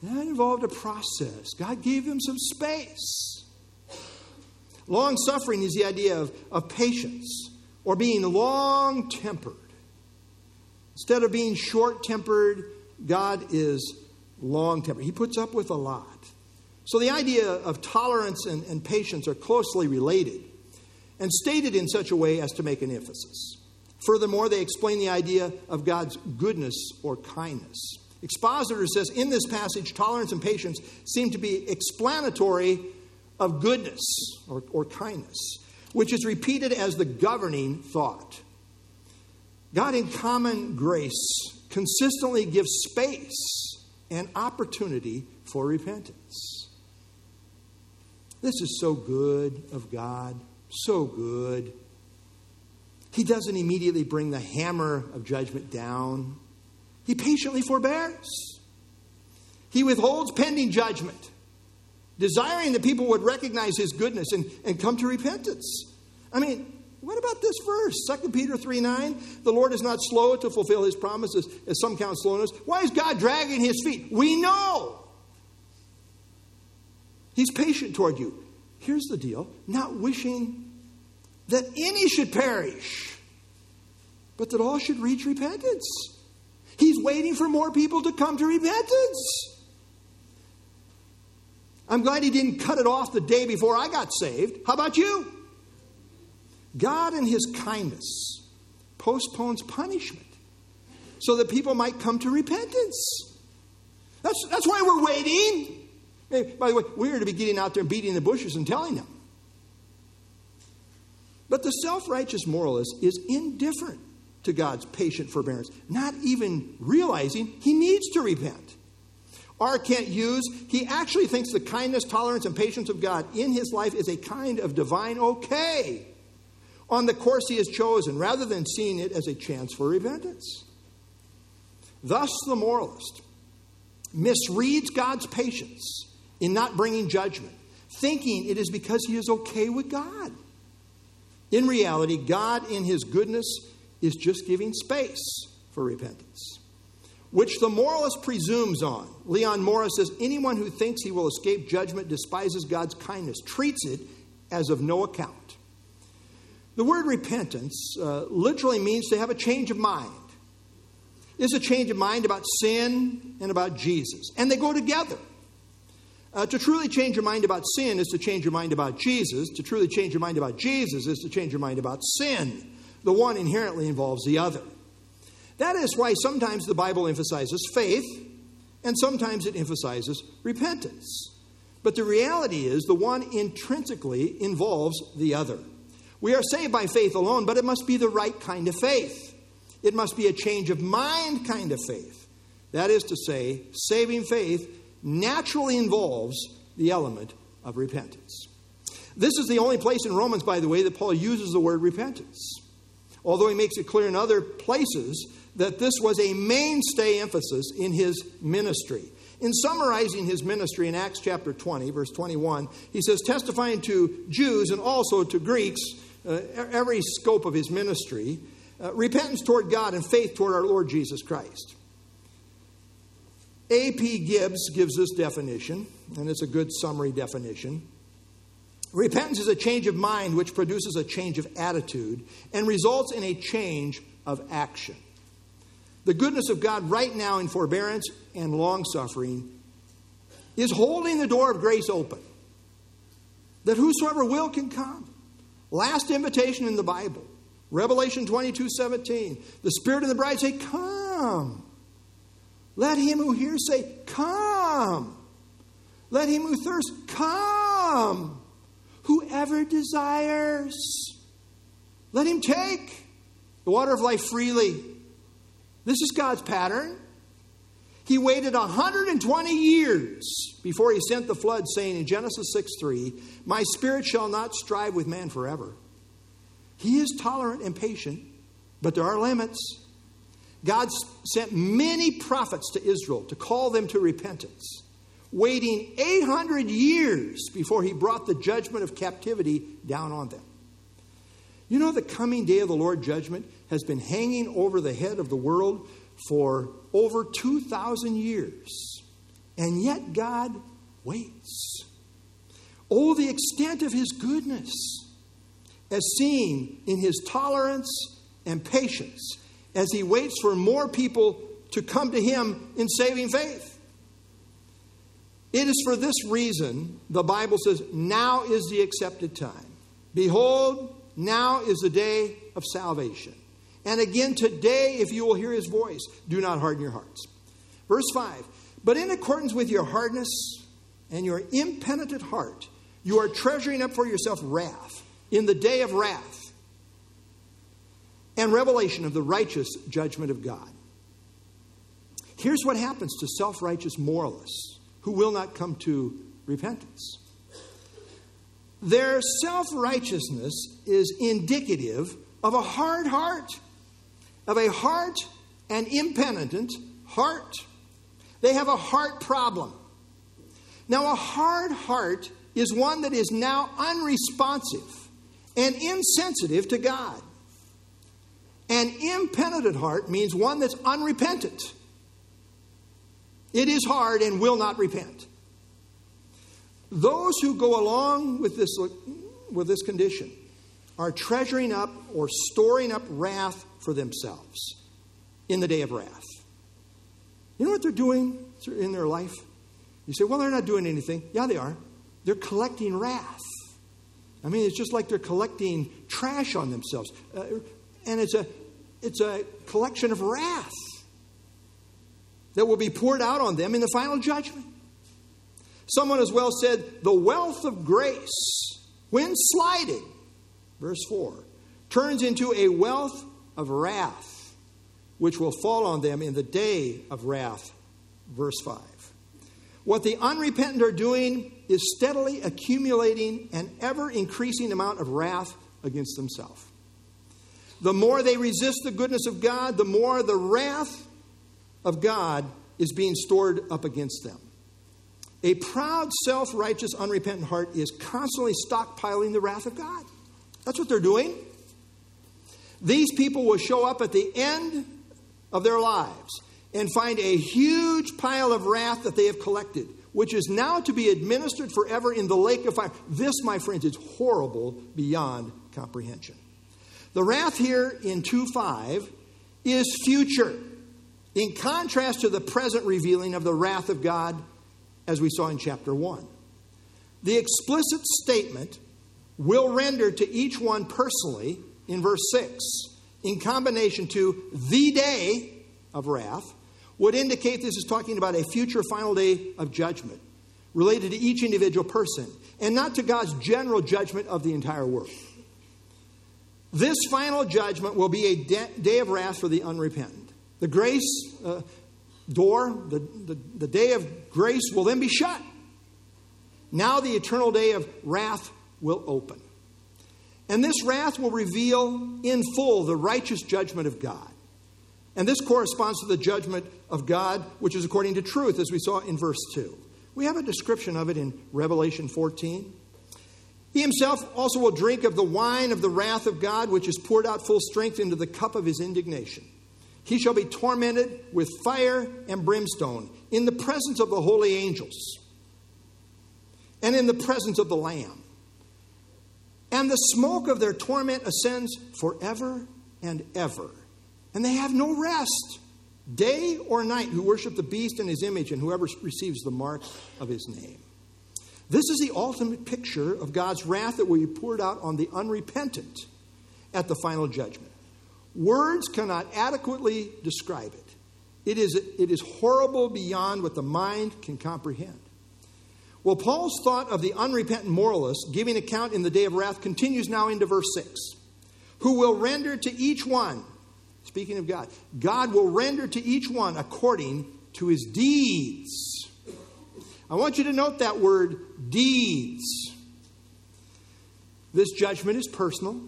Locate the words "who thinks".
150.57-151.03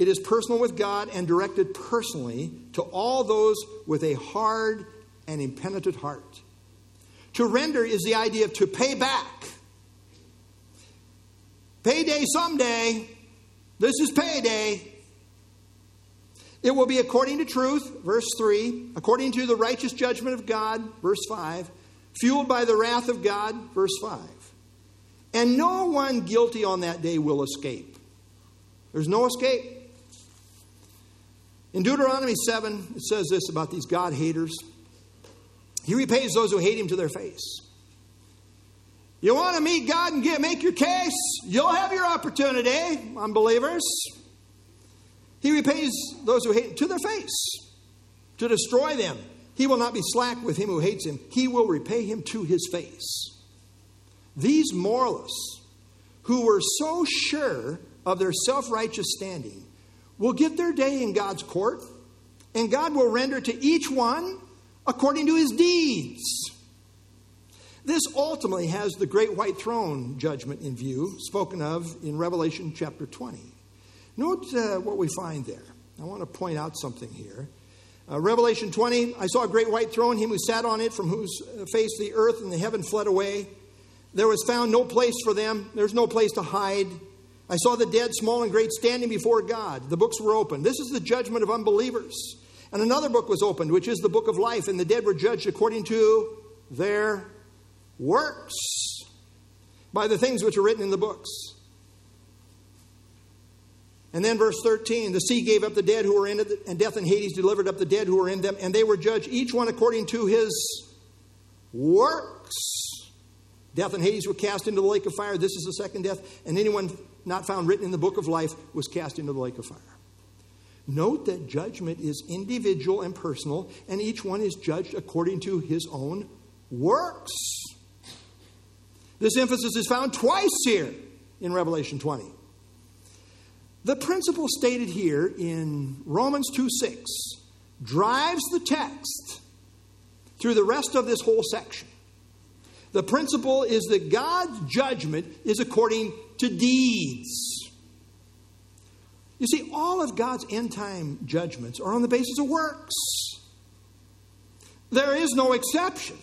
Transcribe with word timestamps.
It 0.00 0.08
is 0.08 0.18
personal 0.18 0.58
with 0.58 0.78
God 0.78 1.10
and 1.12 1.28
directed 1.28 1.74
personally 1.74 2.50
to 2.72 2.80
all 2.80 3.22
those 3.22 3.56
with 3.86 4.02
a 4.02 4.14
hard 4.14 4.86
and 5.28 5.42
impenitent 5.42 5.96
heart. 5.96 6.40
To 7.34 7.44
render 7.44 7.84
is 7.84 8.00
the 8.02 8.14
idea 8.14 8.46
of 8.46 8.54
to 8.54 8.66
pay 8.66 8.94
back. 8.94 9.26
Payday 11.84 12.24
someday. 12.32 13.08
This 13.78 13.92
is 14.00 14.10
payday. 14.10 14.80
It 16.62 16.70
will 16.70 16.86
be 16.86 16.98
according 16.98 17.36
to 17.36 17.44
truth, 17.44 18.02
verse 18.02 18.26
3, 18.38 18.92
according 18.96 19.32
to 19.32 19.44
the 19.44 19.54
righteous 19.54 19.92
judgment 19.92 20.32
of 20.32 20.46
God, 20.46 20.82
verse 21.02 21.20
5, 21.28 21.70
fueled 22.18 22.48
by 22.48 22.64
the 22.64 22.74
wrath 22.74 23.10
of 23.10 23.22
God, 23.22 23.54
verse 23.74 23.98
5. 24.00 24.18
And 25.34 25.58
no 25.58 25.84
one 25.84 26.22
guilty 26.22 26.64
on 26.64 26.80
that 26.80 27.02
day 27.02 27.18
will 27.18 27.42
escape. 27.42 27.98
There's 28.94 29.06
no 29.06 29.26
escape. 29.26 29.79
In 31.72 31.82
Deuteronomy 31.82 32.34
7, 32.34 32.94
it 32.96 33.02
says 33.02 33.28
this 33.30 33.48
about 33.48 33.70
these 33.70 33.86
God 33.86 34.12
haters 34.12 34.56
He 35.84 35.94
repays 35.94 36.32
those 36.34 36.50
who 36.50 36.58
hate 36.58 36.78
Him 36.78 36.88
to 36.88 36.96
their 36.96 37.08
face. 37.08 37.60
You 39.20 39.34
want 39.34 39.56
to 39.56 39.62
meet 39.62 39.88
God 39.88 40.14
and 40.14 40.22
get, 40.22 40.40
make 40.40 40.62
your 40.62 40.72
case? 40.72 41.12
You'll 41.44 41.72
have 41.72 41.92
your 41.92 42.06
opportunity, 42.06 43.14
unbelievers. 43.18 43.82
He 45.40 45.52
repays 45.52 45.92
those 46.24 46.44
who 46.44 46.52
hate 46.52 46.64
him 46.64 46.74
to 46.76 46.86
their 46.86 46.98
face 46.98 47.70
to 48.38 48.48
destroy 48.48 48.96
them. 48.96 49.18
He 49.54 49.66
will 49.66 49.76
not 49.76 49.92
be 49.92 50.00
slack 50.02 50.42
with 50.42 50.56
him 50.56 50.68
who 50.68 50.78
hates 50.78 51.04
him, 51.04 51.18
he 51.30 51.48
will 51.48 51.66
repay 51.66 52.04
him 52.06 52.22
to 52.28 52.44
his 52.44 52.68
face. 52.72 53.38
These 54.36 54.72
moralists, 54.72 55.60
who 56.22 56.46
were 56.46 56.60
so 56.78 57.04
sure 57.04 57.80
of 58.06 58.18
their 58.18 58.32
self 58.32 58.70
righteous 58.70 59.06
standing, 59.16 59.66
will 60.20 60.34
get 60.34 60.56
their 60.56 60.72
day 60.72 61.02
in 61.02 61.12
God's 61.12 61.42
court, 61.42 61.82
and 62.54 62.70
God 62.70 62.94
will 62.94 63.10
render 63.10 63.40
to 63.40 63.64
each 63.64 63.90
one 63.90 64.38
according 64.86 65.26
to 65.26 65.34
his 65.34 65.50
deeds. 65.50 66.22
This 67.84 68.02
ultimately 68.14 68.68
has 68.68 68.92
the 68.92 69.06
great 69.06 69.34
white 69.34 69.58
throne 69.58 70.18
judgment 70.18 70.60
in 70.60 70.76
view, 70.76 71.16
spoken 71.18 71.62
of 71.62 71.96
in 72.04 72.18
Revelation 72.18 72.72
chapter 72.76 73.06
20. 73.06 73.38
Note 74.16 74.44
uh, 74.54 74.76
what 74.76 74.98
we 74.98 75.08
find 75.16 75.46
there. 75.46 75.64
I 75.98 76.04
want 76.04 76.20
to 76.20 76.26
point 76.26 76.58
out 76.58 76.76
something 76.78 77.08
here. 77.08 77.48
Uh, 78.10 78.20
Revelation 78.20 78.70
20 78.70 79.14
I 79.18 79.26
saw 79.26 79.44
a 79.44 79.48
great 79.48 79.70
white 79.70 79.92
throne, 79.92 80.18
him 80.18 80.28
who 80.28 80.38
sat 80.38 80.64
on 80.66 80.80
it, 80.80 80.92
from 80.92 81.08
whose 81.08 81.40
uh, 81.42 81.64
face 81.72 81.96
the 81.98 82.12
earth 82.14 82.42
and 82.42 82.52
the 82.52 82.58
heaven 82.58 82.82
fled 82.82 83.06
away. 83.06 83.46
There 84.12 84.28
was 84.28 84.44
found 84.46 84.70
no 84.70 84.84
place 84.84 85.14
for 85.24 85.32
them, 85.32 85.70
there's 85.74 85.94
no 85.94 86.06
place 86.06 86.32
to 86.32 86.42
hide. 86.42 86.88
I 87.50 87.56
saw 87.56 87.74
the 87.74 87.86
dead, 87.86 88.10
small 88.14 88.44
and 88.44 88.52
great, 88.52 88.70
standing 88.70 89.08
before 89.08 89.42
God. 89.42 89.90
The 89.90 89.96
books 89.96 90.20
were 90.20 90.34
opened. 90.34 90.64
This 90.64 90.78
is 90.78 90.90
the 90.90 91.00
judgment 91.00 91.42
of 91.42 91.50
unbelievers. 91.50 92.36
And 92.72 92.80
another 92.80 93.08
book 93.08 93.28
was 93.28 93.42
opened, 93.42 93.72
which 93.72 93.88
is 93.88 93.98
the 93.98 94.08
book 94.08 94.28
of 94.28 94.38
life, 94.38 94.68
and 94.68 94.78
the 94.78 94.84
dead 94.84 95.04
were 95.04 95.14
judged 95.14 95.48
according 95.48 95.84
to 95.84 96.38
their 96.70 97.24
works 97.98 98.54
by 99.92 100.06
the 100.06 100.16
things 100.16 100.44
which 100.44 100.56
are 100.56 100.62
written 100.62 100.84
in 100.84 100.90
the 100.90 100.96
books. 100.96 101.28
And 104.12 104.24
then 104.24 104.38
verse 104.38 104.56
13 104.62 105.12
the 105.12 105.18
sea 105.18 105.42
gave 105.42 105.64
up 105.64 105.74
the 105.74 105.82
dead 105.82 106.04
who 106.04 106.20
were 106.20 106.28
in 106.28 106.38
it, 106.38 106.48
and 106.68 106.78
death 106.78 106.96
and 106.96 107.06
Hades 107.06 107.32
delivered 107.34 107.66
up 107.66 107.78
the 107.78 107.84
dead 107.84 108.06
who 108.06 108.16
were 108.16 108.28
in 108.28 108.42
them, 108.42 108.56
and 108.60 108.72
they 108.72 108.84
were 108.84 108.96
judged, 108.96 109.28
each 109.28 109.52
one 109.52 109.66
according 109.66 110.06
to 110.06 110.26
his 110.26 110.88
works. 111.72 112.54
Death 113.74 113.94
and 113.94 114.02
Hades 114.02 114.28
were 114.28 114.34
cast 114.34 114.68
into 114.68 114.80
the 114.80 114.86
lake 114.86 115.06
of 115.06 115.14
fire. 115.14 115.36
This 115.36 115.52
is 115.52 115.64
the 115.64 115.72
second 115.72 116.02
death. 116.02 116.40
And 116.44 116.58
anyone 116.58 116.96
not 117.30 117.46
found 117.46 117.68
written 117.68 117.86
in 117.86 117.90
the 117.90 117.98
book 117.98 118.18
of 118.18 118.28
life 118.28 118.52
was 118.74 118.86
cast 118.88 119.18
into 119.18 119.32
the 119.32 119.40
lake 119.40 119.56
of 119.56 119.64
fire. 119.64 119.78
Note 120.86 121.26
that 121.26 121.46
judgment 121.48 122.00
is 122.00 122.22
individual 122.28 123.00
and 123.02 123.14
personal, 123.14 123.70
and 123.88 124.02
each 124.02 124.24
one 124.24 124.42
is 124.42 124.56
judged 124.56 124.92
according 124.94 125.40
to 125.40 125.60
his 125.60 125.88
own 125.90 126.28
works. 126.70 127.32
This 129.20 129.36
emphasis 129.36 129.76
is 129.76 129.86
found 129.86 130.12
twice 130.12 130.50
here 130.64 130.92
in 131.40 131.52
Revelation 131.52 131.98
20. 131.98 132.24
The 133.84 133.96
principle 133.96 134.46
stated 134.48 134.88
here 134.88 135.26
in 135.26 136.02
Romans 136.04 136.50
2 136.54 136.68
6 136.68 137.04
drives 137.82 138.42
the 138.52 138.60
text 138.60 139.40
through 140.40 140.54
the 140.54 140.64
rest 140.64 140.94
of 140.94 141.06
this 141.06 141.20
whole 141.20 141.42
section. 141.50 141.88
The 142.92 143.02
principle 143.02 143.62
is 143.62 143.84
that 143.84 144.10
God's 144.10 144.58
judgment 144.72 145.26
is 145.44 145.60
according 145.60 146.12
to 146.40 146.48
deeds. 146.48 147.70
You 149.38 149.46
see, 149.46 149.70
all 149.72 150.02
of 150.02 150.16
God's 150.16 150.44
end 150.50 150.72
time 150.72 151.18
judgments 151.24 151.80
are 151.80 151.94
on 151.94 152.02
the 152.02 152.08
basis 152.08 152.38
of 152.38 152.46
works. 152.46 152.94
There 154.90 155.16
is 155.16 155.30
no 155.32 155.52
exception. 155.52 156.18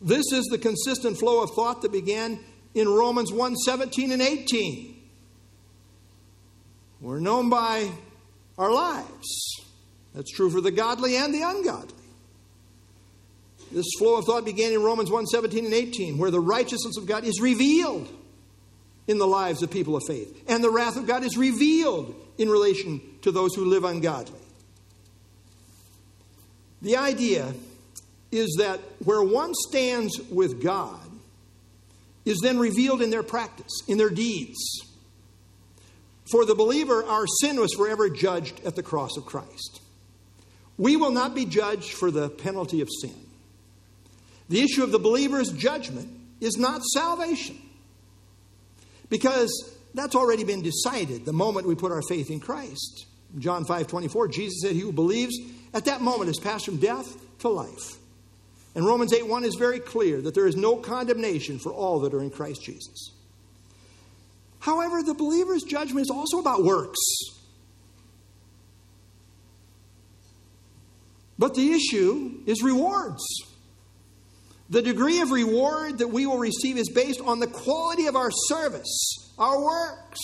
This 0.00 0.24
is 0.32 0.44
the 0.50 0.58
consistent 0.58 1.18
flow 1.18 1.42
of 1.42 1.50
thought 1.50 1.82
that 1.82 1.90
began 1.90 2.38
in 2.74 2.88
Romans 2.88 3.32
1 3.32 3.56
17 3.56 4.12
and 4.12 4.22
18. 4.22 4.94
We're 7.00 7.20
known 7.20 7.48
by 7.48 7.90
our 8.56 8.72
lives. 8.72 9.64
That's 10.14 10.30
true 10.30 10.50
for 10.50 10.60
the 10.60 10.70
godly 10.70 11.16
and 11.16 11.34
the 11.34 11.42
ungodly. 11.42 11.94
This 13.72 13.86
flow 13.98 14.16
of 14.16 14.24
thought 14.24 14.44
began 14.44 14.72
in 14.72 14.82
Romans 14.82 15.10
1 15.10 15.26
17 15.26 15.64
and 15.64 15.74
18, 15.74 16.18
where 16.18 16.30
the 16.30 16.40
righteousness 16.40 16.96
of 16.96 17.06
God 17.06 17.24
is 17.24 17.40
revealed 17.40 18.08
in 19.08 19.18
the 19.18 19.26
lives 19.26 19.62
of 19.62 19.70
people 19.70 19.96
of 19.96 20.02
faith, 20.06 20.44
and 20.46 20.62
the 20.62 20.70
wrath 20.70 20.96
of 20.96 21.06
God 21.06 21.24
is 21.24 21.36
revealed 21.36 22.14
in 22.36 22.48
relation 22.48 23.00
to 23.22 23.32
those 23.32 23.54
who 23.54 23.64
live 23.64 23.82
ungodly. 23.82 24.38
The 26.82 26.96
idea 26.96 27.54
is 28.30 28.56
that 28.58 28.78
where 29.04 29.22
one 29.22 29.54
stands 29.54 30.20
with 30.30 30.62
God 30.62 31.00
is 32.24 32.38
then 32.42 32.58
revealed 32.58 33.00
in 33.00 33.10
their 33.10 33.22
practice, 33.22 33.72
in 33.88 33.96
their 33.96 34.10
deeds. 34.10 34.58
For 36.30 36.44
the 36.44 36.54
believer, 36.54 37.02
our 37.04 37.26
sin 37.40 37.58
was 37.58 37.72
forever 37.72 38.10
judged 38.10 38.60
at 38.66 38.76
the 38.76 38.82
cross 38.82 39.16
of 39.16 39.24
Christ. 39.24 39.80
We 40.76 40.94
will 40.96 41.10
not 41.10 41.34
be 41.34 41.46
judged 41.46 41.92
for 41.92 42.10
the 42.10 42.28
penalty 42.28 42.82
of 42.82 42.88
sin. 43.00 43.14
The 44.50 44.60
issue 44.60 44.84
of 44.84 44.92
the 44.92 44.98
believer's 44.98 45.50
judgment 45.50 46.10
is 46.40 46.58
not 46.58 46.82
salvation. 46.84 47.58
Because 49.08 49.74
that's 49.94 50.14
already 50.14 50.44
been 50.44 50.62
decided 50.62 51.24
the 51.24 51.32
moment 51.32 51.66
we 51.66 51.74
put 51.74 51.92
our 51.92 52.02
faith 52.02 52.30
in 52.30 52.40
Christ. 52.40 53.06
John 53.38 53.64
5 53.64 53.86
24, 53.86 54.28
Jesus 54.28 54.60
said, 54.62 54.72
He 54.72 54.80
who 54.80 54.92
believes 54.92 55.36
at 55.74 55.84
that 55.86 56.00
moment 56.00 56.30
is 56.30 56.38
passed 56.38 56.64
from 56.64 56.78
death 56.78 57.16
to 57.40 57.48
life. 57.48 57.98
And 58.74 58.86
Romans 58.86 59.12
8 59.12 59.26
1 59.26 59.44
is 59.44 59.54
very 59.56 59.80
clear 59.80 60.20
that 60.22 60.34
there 60.34 60.46
is 60.46 60.56
no 60.56 60.76
condemnation 60.76 61.58
for 61.58 61.72
all 61.72 62.00
that 62.00 62.14
are 62.14 62.22
in 62.22 62.30
Christ 62.30 62.62
Jesus. 62.62 63.12
However, 64.60 65.02
the 65.02 65.14
believer's 65.14 65.62
judgment 65.62 66.00
is 66.06 66.10
also 66.10 66.38
about 66.38 66.64
works. 66.64 66.98
But 71.38 71.54
the 71.54 71.72
issue 71.72 72.40
is 72.46 72.62
rewards. 72.62 73.22
The 74.70 74.82
degree 74.82 75.20
of 75.20 75.30
reward 75.30 75.98
that 75.98 76.08
we 76.08 76.26
will 76.26 76.38
receive 76.38 76.76
is 76.76 76.90
based 76.90 77.20
on 77.22 77.40
the 77.40 77.46
quality 77.46 78.06
of 78.06 78.16
our 78.16 78.30
service, 78.30 79.32
our 79.38 79.62
works. 79.62 80.20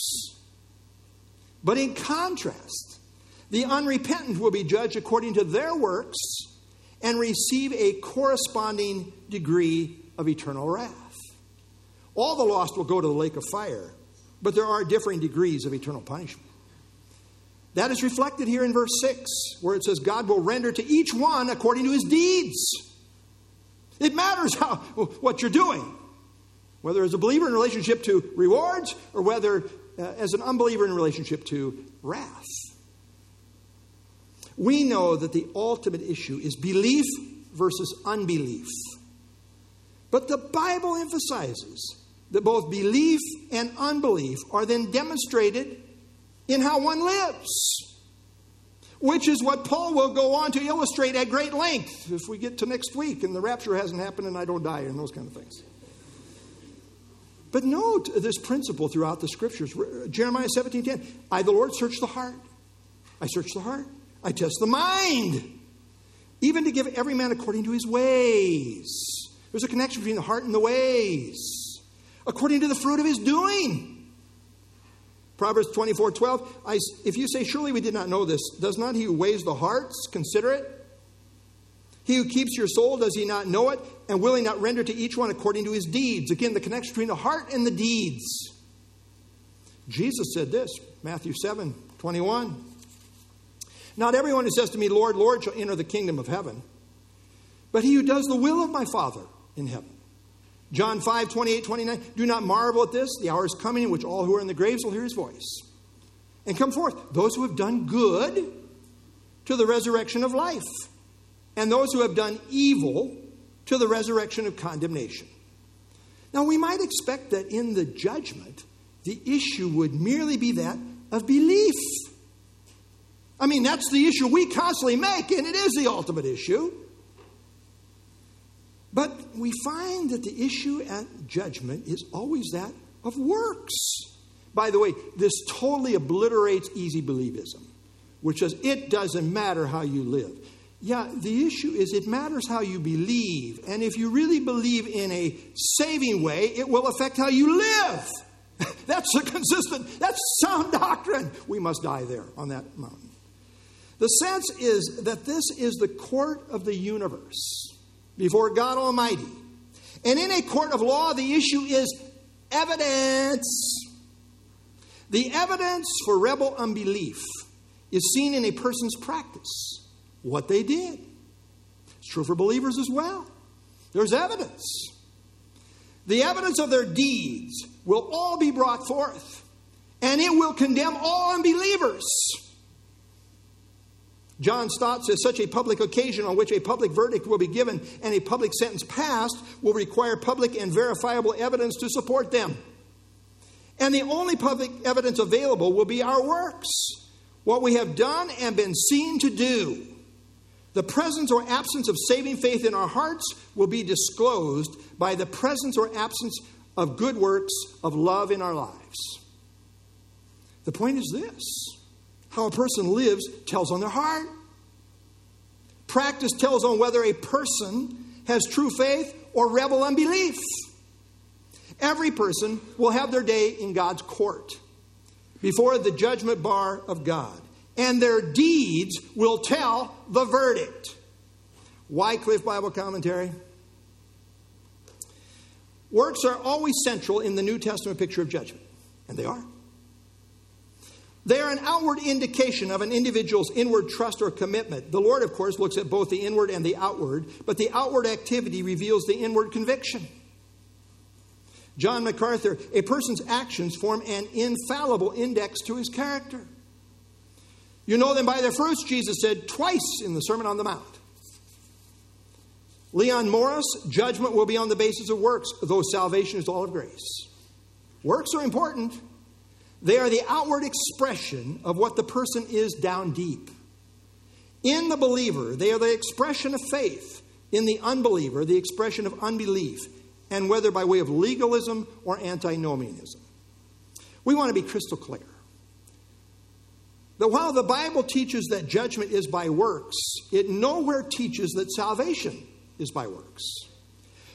But 1.63 1.79
in 1.79 1.95
contrast, 1.95 2.99
the 3.51 3.65
unrepentant 3.65 4.39
will 4.39 4.51
be 4.51 4.65
judged 4.65 4.97
according 4.97 5.35
to 5.35 5.45
their 5.45 5.75
works 5.75 6.19
and 7.03 7.19
receive 7.19 7.73
a 7.73 7.95
corresponding 8.01 9.13
degree 9.31 9.99
of 10.19 10.29
eternal 10.29 10.69
wrath. 10.69 11.17
All 12.15 12.37
the 12.37 12.45
lost 12.45 12.77
will 12.77 12.85
go 12.85 13.01
to 13.01 13.07
the 13.07 13.15
lake 13.15 13.37
of 13.37 13.45
fire, 13.51 13.93
but 14.43 14.55
there 14.55 14.67
are 14.67 14.85
differing 14.85 15.21
degrees 15.21 15.65
of 15.65 15.73
eternal 15.73 16.03
punishment. 16.03 16.47
That 17.75 17.91
is 17.91 18.03
reflected 18.03 18.47
here 18.47 18.65
in 18.65 18.73
verse 18.73 19.01
6, 19.01 19.29
where 19.63 19.75
it 19.75 19.85
says, 19.85 19.99
God 19.99 20.29
will 20.29 20.41
render 20.41 20.71
to 20.71 20.85
each 20.85 21.13
one 21.13 21.51
according 21.51 21.85
to 21.85 21.93
his 21.93 22.05
deeds. 22.05 22.94
It 24.01 24.15
matters 24.15 24.55
how, 24.55 24.77
what 25.21 25.43
you're 25.43 25.51
doing, 25.51 25.97
whether 26.83 27.03
as 27.05 27.15
a 27.15 27.19
believer 27.19 27.47
in 27.47 27.53
relationship 27.53 28.03
to 28.05 28.33
rewards 28.37 28.95
or 29.13 29.23
whether 29.23 29.65
uh, 29.99 30.03
as 30.19 30.33
an 30.33 30.43
unbeliever 30.43 30.85
in 30.85 30.95
relationship 30.95 31.45
to 31.47 31.85
wrath. 32.03 32.45
We 34.57 34.85
know 34.85 35.17
that 35.17 35.33
the 35.33 35.47
ultimate 35.55 36.03
issue 36.03 36.39
is 36.43 36.57
belief 36.57 37.05
versus 37.53 37.95
unbelief. 38.05 38.67
But 40.11 40.29
the 40.29 40.39
Bible 40.39 40.97
emphasizes 40.97 41.97
that 42.31 42.43
both 42.43 42.71
belief 42.71 43.21
and 43.53 43.73
unbelief 43.79 44.39
are 44.51 44.67
then 44.67 44.91
demonstrated 44.91 45.81
in 46.47 46.61
how 46.61 46.81
one 46.81 47.05
lives, 47.05 47.94
which 49.05 49.29
is 49.29 49.43
what 49.43 49.67
Paul 49.67 49.93
will 49.93 50.15
go 50.15 50.35
on 50.35 50.51
to 50.53 50.65
illustrate 50.65 51.15
at 51.15 51.29
great 51.29 51.53
length 51.53 52.11
if 52.11 52.23
we 52.27 52.39
get 52.39 52.57
to 52.59 52.67
next 52.67 52.97
week 52.97 53.23
and 53.23 53.37
the 53.37 53.41
rapture 53.41 53.77
hasn't 53.77 54.01
happened 54.01 54.27
and 54.27 54.39
I 54.39 54.47
don't 54.47 54.63
die 54.63 54.81
and 54.81 54.99
those 54.99 55.11
kind 55.11 55.27
of 55.27 55.35
things. 55.35 55.63
But 57.53 57.65
note 57.65 58.09
this 58.17 58.39
principle 58.39 58.89
throughout 58.89 59.21
the 59.21 59.29
scriptures. 59.29 59.75
Jeremiah 60.09 60.49
17:10, 60.57 61.05
I 61.31 61.43
the 61.43 61.53
Lord 61.53 61.73
search 61.75 62.01
the 62.01 62.07
heart. 62.07 62.35
I 63.21 63.27
search 63.27 63.49
the 63.53 63.61
heart. 63.61 63.87
I 64.25 64.33
test 64.33 64.57
the 64.59 64.67
mind, 64.67 65.61
even 66.41 66.65
to 66.65 66.73
give 66.73 66.87
every 66.87 67.13
man 67.13 67.31
according 67.31 67.65
to 67.65 67.73
his 67.73 67.87
ways. 67.87 68.89
There's 69.53 69.65
a 69.65 69.69
connection 69.69 70.01
between 70.01 70.17
the 70.17 70.23
heart 70.23 70.45
and 70.45 70.55
the 70.55 70.61
ways, 70.61 71.83
according 72.27 72.61
to 72.61 72.69
the 72.69 72.75
fruit 72.75 73.01
of 73.01 73.05
his 73.05 73.19
doing. 73.19 73.94
Proverbs 75.37 75.71
24 75.73 76.13
12, 76.13 76.59
I, 76.67 76.79
if 77.05 77.17
you 77.17 77.27
say, 77.29 77.45
Surely 77.45 77.73
we 77.73 77.81
did 77.81 77.95
not 77.95 78.09
know 78.09 78.25
this, 78.25 78.41
does 78.61 78.79
not 78.79 78.95
he 78.95 79.05
who 79.05 79.13
weighs 79.13 79.43
the 79.43 79.55
hearts 79.55 80.07
consider 80.11 80.53
it? 80.53 80.71
He 82.05 82.17
who 82.17 82.29
keeps 82.29 82.57
your 82.57 82.69
soul, 82.69 82.99
does 82.99 83.15
he 83.17 83.25
not 83.25 83.47
know 83.47 83.71
it? 83.71 83.81
And 84.09 84.21
will 84.21 84.35
he 84.35 84.43
not 84.43 84.61
render 84.61 84.85
to 84.85 84.95
each 84.95 85.17
one 85.17 85.31
according 85.31 85.65
to 85.65 85.73
his 85.73 85.87
deeds? 85.87 86.31
Again, 86.31 86.53
the 86.53 86.61
connection 86.61 86.93
between 86.93 87.09
the 87.09 87.15
heart 87.15 87.53
and 87.53 87.67
the 87.67 87.71
deeds. 87.71 88.53
Jesus 89.89 90.35
said 90.35 90.53
this, 90.53 90.71
Matthew 91.03 91.33
7 91.41 91.75
21. 91.99 92.63
Not 93.97 94.15
everyone 94.15 94.45
who 94.45 94.51
says 94.51 94.71
to 94.71 94.79
me, 94.79 94.89
Lord, 94.89 95.17
Lord, 95.17 95.45
shall 95.45 95.55
enter 95.57 95.77
the 95.77 95.85
kingdom 95.85 96.19
of 96.19 96.27
heaven, 96.27 96.63
but 97.73 97.85
he 97.85 97.95
who 97.95 98.03
does 98.03 98.25
the 98.27 98.37
will 98.37 98.63
of 98.63 98.71
my 98.71 98.85
Father 98.85 99.23
in 99.57 99.67
heaven. 99.67 99.94
John 100.75 101.01
5, 101.01 101.29
28, 101.29 101.65
29. 101.65 102.03
Do 102.17 102.27
not 102.27 102.43
marvel 102.43 102.83
at 102.83 102.93
this. 102.93 103.09
The 103.23 103.31
hour 103.31 103.47
is 103.47 103.57
coming 103.61 103.85
in 103.85 103.91
which 103.91 104.05
all 104.05 104.25
who 104.25 104.35
are 104.37 104.41
in 104.41 104.49
the 104.49 104.55
graves 104.55 104.85
will 104.85 104.91
hear 104.91 105.05
his 105.05 105.13
voice 105.15 105.63
and 106.47 106.59
come 106.59 106.73
forth. 106.73 107.13
Those 107.13 107.35
who 107.37 107.43
have 107.47 107.57
done 107.57 107.87
good 107.87 108.53
to 109.47 109.57
the 109.57 109.67
resurrection 109.67 110.25
of 110.25 110.35
life, 110.35 110.63
and 111.57 111.71
those 111.71 111.93
who 111.93 112.03
have 112.03 112.15
done 112.15 112.41
evil 112.51 113.17
to 113.67 113.79
the 113.79 113.87
resurrection 113.87 114.47
of 114.47 114.57
condemnation. 114.57 115.29
Now, 116.33 116.43
we 116.43 116.59
might 116.59 116.81
expect 116.81 117.31
that 117.31 117.47
in 117.49 117.75
the 117.75 117.85
judgment, 117.85 118.65
the 119.05 119.21
issue 119.25 119.69
would 119.69 119.95
merely 119.95 120.37
be 120.37 120.53
that 120.53 120.77
of 121.13 121.27
belief. 121.27 121.75
I 123.39 123.47
mean, 123.47 123.63
that's 123.63 123.89
the 123.93 124.07
issue 124.07 124.27
we 124.27 124.47
constantly 124.47 124.97
make, 124.97 125.31
and 125.31 125.47
it 125.47 125.55
is 125.55 125.73
the 125.73 125.87
ultimate 125.87 126.25
issue. 126.25 126.73
But 128.95 129.37
we 129.37 129.53
find 129.65 130.11
that 130.11 130.23
the 130.23 130.45
issue 130.45 130.83
at 130.89 131.27
judgment 131.27 131.89
is 131.89 132.05
always 132.13 132.51
that 132.53 132.73
of 133.03 133.19
works. 133.19 133.75
By 134.55 134.71
the 134.71 134.79
way, 134.79 134.93
this 135.17 135.33
totally 135.51 135.97
obliterates 135.97 136.71
easy 136.77 137.03
believism, 137.03 137.67
which 138.21 138.39
says 138.39 138.55
it 138.63 138.89
doesn't 138.91 139.31
matter 139.31 139.67
how 139.67 139.83
you 139.83 140.05
live. 140.05 140.31
Yeah, 140.81 141.11
the 141.13 141.47
issue 141.47 141.73
is 141.73 141.93
it 141.93 142.07
matters 142.07 142.49
how 142.49 142.61
you 142.61 142.79
believe. 142.79 143.59
And 143.67 143.83
if 143.83 143.97
you 143.97 144.11
really 144.11 144.39
believe 144.39 144.87
in 144.87 145.11
a 145.11 145.37
saving 145.55 146.23
way, 146.23 146.45
it 146.45 146.69
will 146.69 146.87
affect 146.87 147.17
how 147.17 147.29
you 147.29 147.59
live. 147.59 148.09
that's 148.87 149.13
a 149.17 149.23
consistent, 149.23 149.99
that's 149.99 150.19
sound 150.45 150.73
doctrine. 150.73 151.33
We 151.49 151.59
must 151.59 151.83
die 151.83 152.05
there 152.05 152.27
on 152.37 152.51
that 152.51 152.79
mountain. 152.79 153.11
The 153.99 154.07
sense 154.07 154.51
is 154.61 155.01
that 155.05 155.25
this 155.25 155.45
is 155.59 155.75
the 155.75 155.89
court 155.89 156.43
of 156.51 156.65
the 156.65 156.75
universe 156.75 157.74
before 158.17 158.51
God 158.51 158.79
Almighty. 158.79 159.29
And 160.05 160.19
in 160.19 160.31
a 160.31 160.43
court 160.43 160.73
of 160.73 160.81
law, 160.81 161.13
the 161.13 161.33
issue 161.33 161.61
is 161.61 161.93
evidence. 162.51 163.87
The 165.11 165.33
evidence 165.33 165.87
for 166.05 166.19
rebel 166.19 166.55
unbelief 166.57 167.23
is 167.91 168.13
seen 168.15 168.35
in 168.35 168.45
a 168.45 168.51
person's 168.51 168.97
practice, 168.97 169.89
what 170.23 170.49
they 170.49 170.63
did. 170.63 170.99
It's 171.99 172.09
true 172.09 172.25
for 172.25 172.35
believers 172.35 172.79
as 172.79 172.89
well. 172.91 173.27
There's 173.93 174.13
evidence. 174.13 174.91
The 176.07 176.23
evidence 176.23 176.59
of 176.59 176.71
their 176.71 176.85
deeds 176.85 177.67
will 177.85 178.11
all 178.13 178.39
be 178.39 178.51
brought 178.51 178.87
forth, 178.87 179.45
and 180.03 180.21
it 180.21 180.31
will 180.31 180.53
condemn 180.53 180.97
all 180.97 181.35
unbelievers. 181.35 182.05
John 184.41 184.69
Stott 184.69 185.05
says 185.05 185.23
such 185.23 185.39
a 185.39 185.47
public 185.47 185.81
occasion 185.81 186.25
on 186.25 186.37
which 186.37 186.51
a 186.51 186.61
public 186.61 186.91
verdict 186.91 187.27
will 187.27 187.39
be 187.39 187.47
given 187.47 187.81
and 188.03 188.15
a 188.15 188.21
public 188.21 188.53
sentence 188.53 188.83
passed 188.83 189.37
will 189.63 189.75
require 189.75 190.17
public 190.17 190.61
and 190.61 190.73
verifiable 190.73 191.35
evidence 191.39 191.77
to 191.77 191.89
support 191.89 192.33
them. 192.33 192.57
And 193.79 193.95
the 193.95 194.03
only 194.03 194.37
public 194.37 194.71
evidence 194.85 195.19
available 195.19 195.73
will 195.73 195.85
be 195.85 196.03
our 196.03 196.23
works, 196.23 196.69
what 197.45 197.63
we 197.63 197.75
have 197.75 197.97
done 197.97 198.31
and 198.41 198.57
been 198.57 198.75
seen 198.75 199.19
to 199.21 199.31
do. 199.31 199.87
The 200.75 200.83
presence 200.83 201.31
or 201.31 201.49
absence 201.49 201.89
of 201.89 201.97
saving 202.09 202.39
faith 202.39 202.65
in 202.65 202.75
our 202.75 202.89
hearts 202.89 203.25
will 203.55 203.69
be 203.69 203.85
disclosed 203.85 204.77
by 204.99 205.15
the 205.15 205.27
presence 205.27 205.79
or 205.79 205.97
absence 205.97 206.37
of 206.77 206.97
good 206.97 207.17
works 207.17 207.53
of 207.85 207.95
love 207.95 208.33
in 208.33 208.43
our 208.43 208.55
lives. 208.55 209.21
The 210.65 210.73
point 210.73 210.99
is 210.99 211.11
this 211.15 211.74
how 212.35 212.47
a 212.47 212.51
person 212.51 212.89
lives 212.89 213.25
tells 213.47 213.71
on 213.71 213.81
their 213.81 213.89
heart. 213.89 214.27
Practice 215.87 216.33
tells 216.33 216.65
on 216.65 216.79
whether 216.79 217.05
a 217.05 217.13
person 217.13 217.97
has 218.27 218.45
true 218.47 218.71
faith 218.71 219.15
or 219.33 219.49
rebel 219.49 219.85
unbelief. 219.85 220.37
Every 221.81 222.11
person 222.11 222.61
will 222.77 222.91
have 222.91 223.13
their 223.13 223.23
day 223.23 223.51
in 223.51 223.73
God's 223.73 224.03
court 224.03 224.53
before 225.41 225.79
the 225.79 225.93
judgment 225.93 226.43
bar 226.43 226.81
of 226.89 227.05
God, 227.05 227.41
and 227.77 228.03
their 228.03 228.21
deeds 228.21 228.99
will 229.15 229.39
tell 229.39 229.95
the 230.09 230.25
verdict. 230.25 230.97
Wycliffe 231.89 232.45
Bible 232.45 232.71
Commentary. 232.71 233.31
Works 235.93 236.25
are 236.25 236.37
always 236.37 236.75
central 236.83 237.21
in 237.21 237.37
the 237.37 237.43
New 237.43 237.61
Testament 237.61 237.99
picture 237.99 238.23
of 238.23 238.29
judgment, 238.29 238.63
and 239.07 239.17
they 239.17 239.25
are. 239.25 239.45
They 241.27 241.41
are 241.41 241.51
an 241.51 241.61
outward 241.61 241.99
indication 242.01 242.71
of 242.71 242.83
an 242.83 242.93
individual's 242.93 243.51
inward 243.55 243.89
trust 243.89 244.21
or 244.21 244.31
commitment. 244.31 244.93
The 244.93 245.01
Lord, 245.01 245.23
of 245.23 245.33
course, 245.33 245.59
looks 245.59 245.79
at 245.79 245.89
both 245.89 246.11
the 246.11 246.27
inward 246.27 246.51
and 246.51 246.65
the 246.65 246.77
outward, 246.77 247.25
but 247.47 247.57
the 247.57 247.71
outward 247.73 248.07
activity 248.07 248.63
reveals 248.63 249.05
the 249.07 249.15
inward 249.15 249.51
conviction. 249.51 250.07
John 251.79 252.05
MacArthur, 252.05 252.59
a 252.73 252.83
person's 252.83 253.23
actions 253.27 253.75
form 253.75 254.03
an 254.07 254.27
infallible 254.35 255.13
index 255.17 255.61
to 255.63 255.77
his 255.77 255.89
character. 255.89 256.41
You 257.87 257.99
know 257.99 258.15
them 258.15 258.27
by 258.27 258.41
their 258.41 258.53
fruits, 258.53 258.85
Jesus 258.85 259.17
said 259.21 259.49
twice 259.49 260.03
in 260.05 260.15
the 260.15 260.21
Sermon 260.21 260.47
on 260.47 260.57
the 260.57 260.65
Mount. 260.65 260.83
Leon 262.93 263.29
Morris, 263.29 263.67
judgment 263.89 264.35
will 264.35 264.47
be 264.47 264.57
on 264.57 264.69
the 264.69 264.77
basis 264.77 265.11
of 265.11 265.19
works, 265.19 265.49
though 265.63 265.83
salvation 265.91 266.39
is 266.39 266.49
all 266.49 266.65
of 266.65 266.71
grace. 266.71 267.29
Works 268.05 268.31
are 268.37 268.45
important. 268.45 268.95
They 269.85 269.99
are 269.99 270.09
the 270.09 270.23
outward 270.29 270.65
expression 270.65 271.61
of 271.63 271.77
what 271.77 271.95
the 271.95 272.03
person 272.03 272.47
is 272.51 272.73
down 272.73 273.13
deep. 273.13 273.51
In 274.63 274.89
the 274.89 274.97
believer, 274.97 275.55
they 275.55 275.73
are 275.73 275.79
the 275.79 275.93
expression 275.93 276.55
of 276.55 276.61
faith. 276.71 277.21
In 277.53 277.67
the 277.67 277.79
unbeliever, 277.83 278.45
the 278.45 278.57
expression 278.57 279.07
of 279.07 279.23
unbelief, 279.23 279.79
and 280.31 280.49
whether 280.49 280.71
by 280.71 280.85
way 280.85 280.99
of 280.99 281.11
legalism 281.11 281.87
or 282.05 282.19
antinomianism. 282.19 283.21
We 284.25 284.35
want 284.35 284.49
to 284.49 284.55
be 284.55 284.67
crystal 284.67 284.97
clear. 284.97 285.21
that 287.19 287.29
while 287.29 287.53
the 287.53 287.63
Bible 287.63 288.03
teaches 288.03 288.47
that 288.51 288.67
judgment 288.67 289.13
is 289.13 289.27
by 289.27 289.49
works, 289.49 289.97
it 290.33 290.49
nowhere 290.49 291.03
teaches 291.03 291.51
that 291.53 291.71
salvation 291.71 292.47
is 292.79 292.91
by 292.91 293.07
works. 293.07 293.45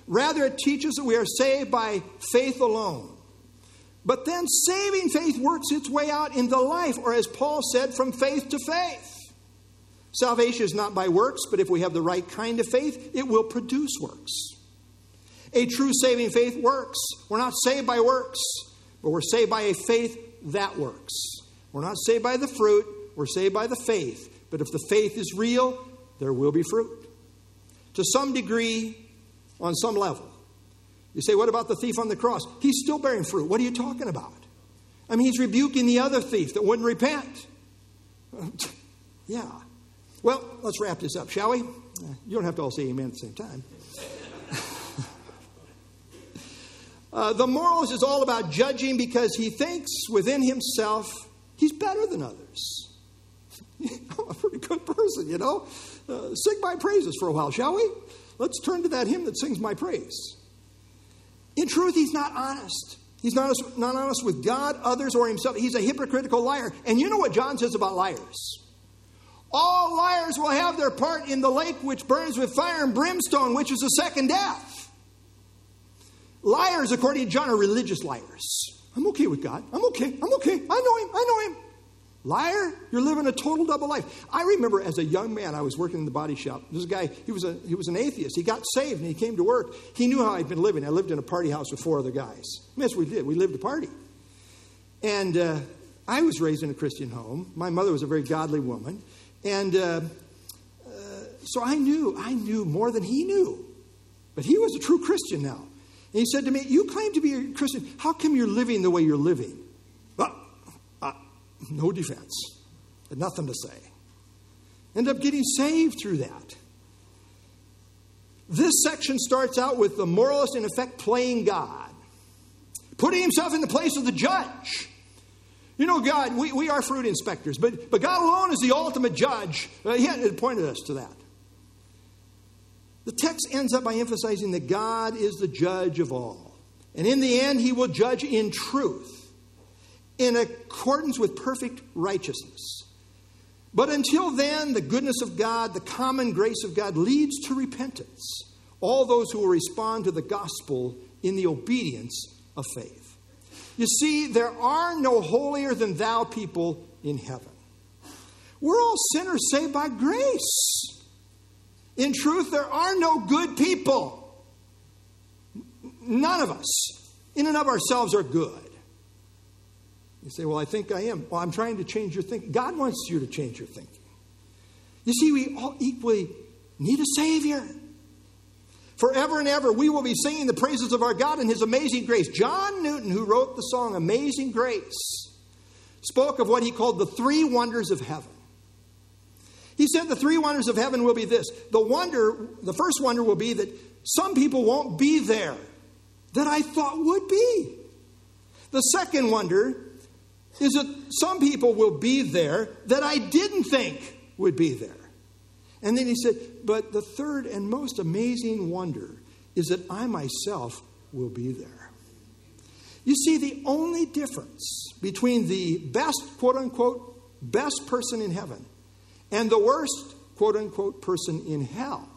Rather, 0.08 0.46
it 0.46 0.58
teaches 0.58 0.96
that 0.96 1.04
we 1.04 1.16
are 1.16 1.26
saved 1.26 1.70
by 1.70 2.02
faith 2.32 2.62
alone. 2.62 3.16
But 4.06 4.26
then 4.26 4.48
saving 4.48 5.10
faith 5.10 5.38
works 5.38 5.68
its 5.72 5.90
way 5.90 6.10
out 6.10 6.36
in 6.36 6.50
the 6.50 6.60
life, 6.60 6.98
or 6.98 7.14
as 7.14 7.28
Paul 7.28 7.62
said, 7.74 7.94
from 7.94 8.12
faith 8.12 8.50
to 8.50 8.60
faith. 8.66 9.16
Salvation 10.12 10.64
is 10.64 10.74
not 10.74 10.96
by 10.96 11.08
works, 11.08 11.42
but 11.52 11.60
if 11.60 11.70
we 11.70 11.82
have 11.82 11.94
the 11.94 12.02
right 12.02 12.28
kind 12.28 12.60
of 12.60 12.68
faith, 12.68 13.12
it 13.14 13.28
will 13.28 13.44
produce 13.44 13.92
works. 14.02 14.32
A 15.54 15.66
true 15.66 15.92
saving 15.94 16.30
faith 16.32 16.62
works. 16.62 16.98
We're 17.30 17.38
not 17.38 17.54
saved 17.64 17.86
by 17.86 18.00
works, 18.00 18.40
but 19.02 19.10
we're 19.10 19.22
saved 19.22 19.50
by 19.50 19.62
a 19.62 19.74
faith 19.74 20.18
that 20.52 20.78
works. 20.78 21.14
We're 21.72 21.82
not 21.82 21.98
saved 22.06 22.24
by 22.24 22.38
the 22.38 22.48
fruit, 22.48 22.86
we're 23.16 23.26
saved 23.26 23.54
by 23.54 23.68
the 23.68 23.76
faith. 23.76 24.48
But 24.50 24.62
if 24.62 24.68
the 24.72 24.80
faith 24.90 25.18
is 25.18 25.34
real, 25.36 25.88
there 26.20 26.34
will 26.34 26.52
be 26.52 26.64
fruit. 26.64 27.08
To 27.96 28.04
some 28.04 28.34
degree, 28.34 28.98
on 29.60 29.76
some 29.76 29.96
level. 29.96 30.29
You 31.14 31.22
say, 31.22 31.36
what 31.36 31.50
about 31.50 31.68
the 31.68 31.76
thief 31.76 31.98
on 31.98 32.08
the 32.08 32.16
cross? 32.16 32.42
He's 32.62 32.82
still 32.84 33.00
bearing 33.00 33.24
fruit. 33.24 33.50
What 33.50 33.60
are 33.60 33.64
you 33.64 33.74
talking 33.74 34.08
about? 34.08 34.34
I 35.10 35.16
mean, 35.16 35.26
he's 35.26 35.40
rebuking 35.40 35.88
the 35.88 36.00
other 36.00 36.22
thief 36.22 36.54
that 36.54 36.64
wouldn't 36.64 36.86
repent. 36.86 37.48
yeah. 39.28 39.50
Well, 40.22 40.44
let's 40.62 40.80
wrap 40.80 41.00
this 41.00 41.16
up, 41.16 41.30
shall 41.30 41.52
we? 41.52 41.60
You 41.60 42.36
don't 42.36 42.44
have 42.44 42.56
to 42.56 42.62
all 42.62 42.72
say 42.72 42.84
amen 42.84 43.08
at 43.08 43.12
the 43.14 43.18
same 43.18 43.34
time. 43.34 43.64
uh, 47.14 47.34
the 47.34 47.48
moralist 47.48 47.92
is 47.92 48.04
all 48.04 48.22
about 48.22 48.52
judging 48.52 48.98
because 48.98 49.36
he 49.36 49.50
thinks 49.50 49.92
within 50.10 50.42
himself 50.44 51.12
he's 51.56 51.74
better 51.74 52.06
than 52.08 52.22
others. 52.22 52.90
I'm 53.82 54.30
a 54.30 54.34
pretty 54.34 54.60
good 54.60 54.86
person, 54.86 55.28
you 55.28 55.38
know. 55.38 55.68
Uh, 56.08 56.36
sing 56.36 56.60
my 56.62 56.76
praises 56.76 57.18
for 57.20 57.28
a 57.30 57.32
while, 57.32 57.52
shall 57.52 57.76
we? 57.76 57.90
Let's 58.38 58.60
turn 58.62 58.84
to 58.84 58.90
that 58.90 59.08
hymn 59.08 59.26
that 59.26 59.38
sings 59.38 59.60
my 59.60 59.74
praise. 59.74 60.36
In 61.60 61.68
truth, 61.68 61.94
he's 61.94 62.14
not 62.14 62.32
honest. 62.36 62.98
He's 63.22 63.34
not, 63.34 63.54
not 63.78 63.94
honest 63.98 64.24
with 64.24 64.46
God, 64.46 64.80
others, 64.82 65.14
or 65.14 65.28
himself. 65.28 65.58
He's 65.58 65.76
a 65.76 65.82
hypocritical 65.82 66.42
liar. 66.42 66.72
And 66.86 67.02
you 67.02 67.10
know 67.10 67.18
what 67.18 67.34
John 67.34 67.58
says 67.58 67.76
about 67.76 67.96
liars? 67.96 68.64
All 69.52 69.98
liars 69.98 70.38
will 70.38 70.52
have 70.52 70.78
their 70.78 70.90
part 70.90 71.28
in 71.28 71.42
the 71.42 71.50
lake 71.50 71.76
which 71.82 72.08
burns 72.08 72.38
with 72.38 72.54
fire 72.56 72.86
and 72.86 72.96
brimstone, 72.96 73.56
which 73.56 73.74
is 73.74 73.80
the 73.80 73.90
second 73.90 74.28
death. 74.28 74.90
Liars, 76.44 76.94
according 76.94 77.26
to 77.26 77.30
John, 77.30 77.50
are 77.50 77.58
religious 77.58 78.06
liars. 78.06 78.82
I'm 78.96 79.06
okay 79.08 79.28
with 79.28 79.44
God. 79.44 79.62
I'm 79.74 79.84
okay. 79.88 80.14
I'm 80.14 80.34
okay. 80.36 80.54
I 80.54 80.82
know 80.82 80.98
him. 80.98 81.10
I 81.14 81.26
know 81.28 81.50
him. 81.50 81.64
Liar, 82.26 82.74
you're 82.92 83.02
living 83.02 83.28
a 83.28 83.32
total 83.32 83.66
double 83.66 83.88
life. 83.88 84.26
I 84.32 84.44
remember 84.44 84.82
as 84.82 84.98
a 84.98 85.04
young 85.04 85.34
man, 85.34 85.56
I 85.56 85.62
was 85.62 85.78
working 85.78 86.00
in 86.00 86.06
the 86.06 86.12
body 86.12 86.36
shop. 86.36 86.64
This 86.72 86.86
guy, 86.86 87.08
he 87.08 87.32
was, 87.32 87.46
a, 87.46 87.54
he 87.66 87.76
was 87.76 87.88
an 87.88 87.96
atheist. 87.96 88.36
He 88.36 88.44
got 88.44 88.62
saved 88.74 89.00
and 89.00 89.08
he 89.08 89.14
came 89.14 89.38
to 89.38 89.44
work. 89.44 89.74
He 89.96 90.08
knew 90.08 90.24
how 90.24 90.34
I'd 90.34 90.50
been 90.50 90.62
living. 90.62 90.86
I 90.86 90.90
lived 90.90 91.12
in 91.12 91.20
a 91.20 91.24
party 91.24 91.50
house 91.50 91.72
with 91.72 91.80
four 91.80 91.98
other 91.98 92.12
guys. 92.12 92.44
I 92.76 92.80
mean, 92.80 92.90
what 92.90 92.98
we 92.98 93.06
did. 93.06 93.26
We 93.26 93.36
lived 93.36 93.56
a 93.56 93.58
party. 93.58 93.88
And 95.02 95.38
uh, 95.38 95.60
I 96.10 96.22
was 96.22 96.42
raised 96.42 96.62
in 96.62 96.70
a 96.70 96.74
Christian 96.74 97.10
home. 97.10 97.54
My 97.56 97.70
mother 97.70 97.92
was 97.94 98.04
a 98.04 98.08
very 98.08 98.24
godly 98.24 98.60
woman. 98.60 99.02
And 99.46 99.76
uh, 99.76 100.02
uh, 100.86 100.92
so 101.46 101.64
I 101.64 101.76
knew, 101.76 102.16
I 102.18 102.34
knew 102.34 102.66
more 102.66 102.92
than 102.92 103.04
he 103.04 103.24
knew. 103.24 103.66
But 104.36 104.44
he 104.44 104.58
was 104.58 104.76
a 104.76 104.80
true 104.80 105.06
Christian 105.06 105.42
now. 105.42 105.66
And 106.12 106.20
he 106.20 106.26
said 106.26 106.44
to 106.46 106.52
me, 106.52 106.64
You 106.68 106.84
claim 106.86 107.14
to 107.14 107.22
be 107.22 107.34
a 107.34 107.54
Christian. 107.54 107.88
How 107.98 108.12
come 108.12 108.36
you're 108.36 108.48
living 108.48 108.82
the 108.82 108.90
way 108.90 109.04
you're 109.04 109.16
living? 109.16 109.58
No 111.70 111.92
defense. 111.92 112.60
Nothing 113.16 113.48
to 113.48 113.54
say. 113.54 113.78
End 114.96 115.08
up 115.08 115.20
getting 115.20 115.44
saved 115.44 115.98
through 116.02 116.18
that. 116.18 116.56
This 118.48 118.84
section 118.84 119.20
starts 119.20 119.58
out 119.58 119.78
with 119.78 119.98
the 119.98 120.06
moralist, 120.06 120.56
in 120.56 120.66
effect, 120.66 120.98
playing 120.98 121.46
God, 121.46 121.90
putting 122.98 123.22
himself 123.22 123.54
in 123.54 123.62
the 123.62 123.68
place 123.68 123.96
of 123.96 124.06
the 124.06 124.12
judge. 124.12 124.90
You 125.78 125.86
know, 125.86 126.02
God, 126.02 126.36
we, 126.36 126.52
we 126.52 126.70
are 126.70 126.82
fruit 126.82 127.06
inspectors, 127.06 127.58
but, 127.58 127.90
but 127.90 128.02
God 128.02 128.22
alone 128.22 128.52
is 128.52 128.60
the 128.60 128.76
ultimate 128.76 129.14
judge. 129.14 129.70
Uh, 129.86 129.94
he 129.94 130.06
had 130.06 130.38
pointed 130.38 130.66
us 130.66 130.78
to 130.88 130.96
that. 130.96 131.14
The 133.06 133.14
text 133.14 133.48
ends 133.52 133.74
up 133.74 133.84
by 133.84 133.94
emphasizing 133.96 134.52
that 134.52 134.68
God 134.68 135.16
is 135.16 135.36
the 135.36 135.48
judge 135.48 136.00
of 136.00 136.12
all. 136.12 136.54
And 136.96 137.08
in 137.08 137.22
the 137.22 137.40
end, 137.40 137.62
he 137.62 137.72
will 137.72 137.88
judge 137.88 138.24
in 138.24 138.52
truth, 138.52 139.19
in 140.20 140.36
accordance 140.36 141.18
with 141.18 141.36
perfect 141.36 141.82
righteousness. 141.96 142.84
But 143.74 143.90
until 143.90 144.32
then, 144.32 144.74
the 144.74 144.82
goodness 144.82 145.22
of 145.22 145.38
God, 145.38 145.74
the 145.74 145.80
common 145.80 146.34
grace 146.34 146.64
of 146.64 146.76
God 146.76 146.98
leads 146.98 147.40
to 147.48 147.56
repentance. 147.56 148.44
All 148.82 149.06
those 149.06 149.32
who 149.32 149.40
will 149.40 149.48
respond 149.48 150.04
to 150.06 150.12
the 150.12 150.22
gospel 150.22 150.96
in 151.24 151.36
the 151.36 151.48
obedience 151.48 152.42
of 152.58 152.66
faith. 152.76 153.18
You 153.78 153.88
see, 153.88 154.28
there 154.28 154.52
are 154.60 155.00
no 155.00 155.22
holier 155.22 155.74
than 155.74 155.96
thou 155.96 156.26
people 156.26 156.86
in 157.04 157.18
heaven. 157.18 157.48
We're 158.60 158.82
all 158.82 158.98
sinners 159.14 159.40
saved 159.52 159.72
by 159.72 159.88
grace. 159.88 161.02
In 161.96 162.14
truth, 162.14 162.52
there 162.52 162.66
are 162.66 162.96
no 162.96 163.22
good 163.22 163.56
people. 163.56 164.44
None 166.02 166.42
of 166.42 166.52
us, 166.52 167.12
in 167.36 167.48
and 167.48 167.56
of 167.56 167.68
ourselves, 167.68 168.14
are 168.14 168.24
good. 168.24 168.69
You 170.24 170.30
say, 170.30 170.46
Well, 170.46 170.58
I 170.58 170.66
think 170.66 170.92
I 170.92 171.02
am. 171.02 171.26
Well, 171.30 171.42
I'm 171.42 171.52
trying 171.52 171.78
to 171.78 171.84
change 171.84 172.16
your 172.16 172.24
thinking. 172.24 172.52
God 172.52 172.78
wants 172.78 173.08
you 173.10 173.20
to 173.20 173.28
change 173.28 173.60
your 173.60 173.68
thinking. 173.68 173.94
You 175.06 175.14
see, 175.14 175.32
we 175.32 175.56
all 175.58 175.76
equally 175.80 176.30
need 176.78 177.00
a 177.00 177.06
Savior. 177.16 177.64
Forever 178.98 179.40
and 179.40 179.48
ever, 179.48 179.72
we 179.72 179.88
will 179.88 180.02
be 180.02 180.14
singing 180.14 180.46
the 180.46 180.54
praises 180.54 180.92
of 180.92 181.02
our 181.02 181.14
God 181.14 181.40
and 181.40 181.50
His 181.50 181.62
amazing 181.62 182.06
grace. 182.06 182.28
John 182.28 182.84
Newton, 182.84 183.10
who 183.10 183.26
wrote 183.26 183.56
the 183.56 183.62
song 183.62 183.96
Amazing 183.96 184.52
Grace, 184.52 185.30
spoke 186.02 186.40
of 186.40 186.50
what 186.50 186.64
he 186.64 186.72
called 186.72 187.00
the 187.00 187.06
three 187.06 187.44
wonders 187.46 187.92
of 187.92 188.02
heaven. 188.02 188.30
He 189.78 189.88
said 189.88 190.10
the 190.10 190.16
three 190.18 190.38
wonders 190.38 190.68
of 190.68 190.76
heaven 190.76 191.06
will 191.06 191.14
be 191.14 191.24
this. 191.24 191.50
The 191.72 191.80
wonder, 191.80 192.36
the 192.62 192.74
first 192.74 193.00
wonder 193.02 193.24
will 193.24 193.38
be 193.38 193.54
that 193.54 193.70
some 194.04 194.36
people 194.36 194.66
won't 194.66 195.00
be 195.00 195.20
there 195.20 195.56
that 196.34 196.48
I 196.48 196.62
thought 196.62 196.98
would 196.98 197.28
be. 197.30 197.76
The 198.72 198.82
second 198.82 199.32
wonder 199.32 199.76
is 200.60 200.74
that 200.74 201.06
some 201.10 201.40
people 201.40 201.74
will 201.74 201.98
be 201.98 202.22
there 202.22 202.70
that 202.88 203.04
I 203.04 203.18
didn't 203.18 203.66
think 203.66 204.18
would 204.38 204.56
be 204.56 204.74
there. 204.74 204.96
And 205.82 205.98
then 205.98 206.08
he 206.08 206.16
said, 206.16 206.36
But 206.66 206.92
the 206.92 207.02
third 207.02 207.46
and 207.46 207.70
most 207.70 208.00
amazing 208.00 208.70
wonder 208.70 209.12
is 209.56 209.68
that 209.68 209.90
I 209.90 210.08
myself 210.08 210.82
will 211.14 211.30
be 211.30 211.52
there. 211.54 211.90
You 213.06 213.16
see, 213.16 213.38
the 213.38 213.64
only 213.66 214.06
difference 214.06 214.94
between 215.02 215.48
the 215.48 215.78
best, 215.78 216.22
quote 216.38 216.58
unquote, 216.58 217.16
best 217.42 217.88
person 217.88 218.22
in 218.22 218.32
heaven 218.32 218.66
and 219.32 219.50
the 219.50 219.60
worst, 219.60 220.16
quote 220.36 220.56
unquote, 220.56 221.02
person 221.02 221.44
in 221.48 221.66
hell 221.66 222.10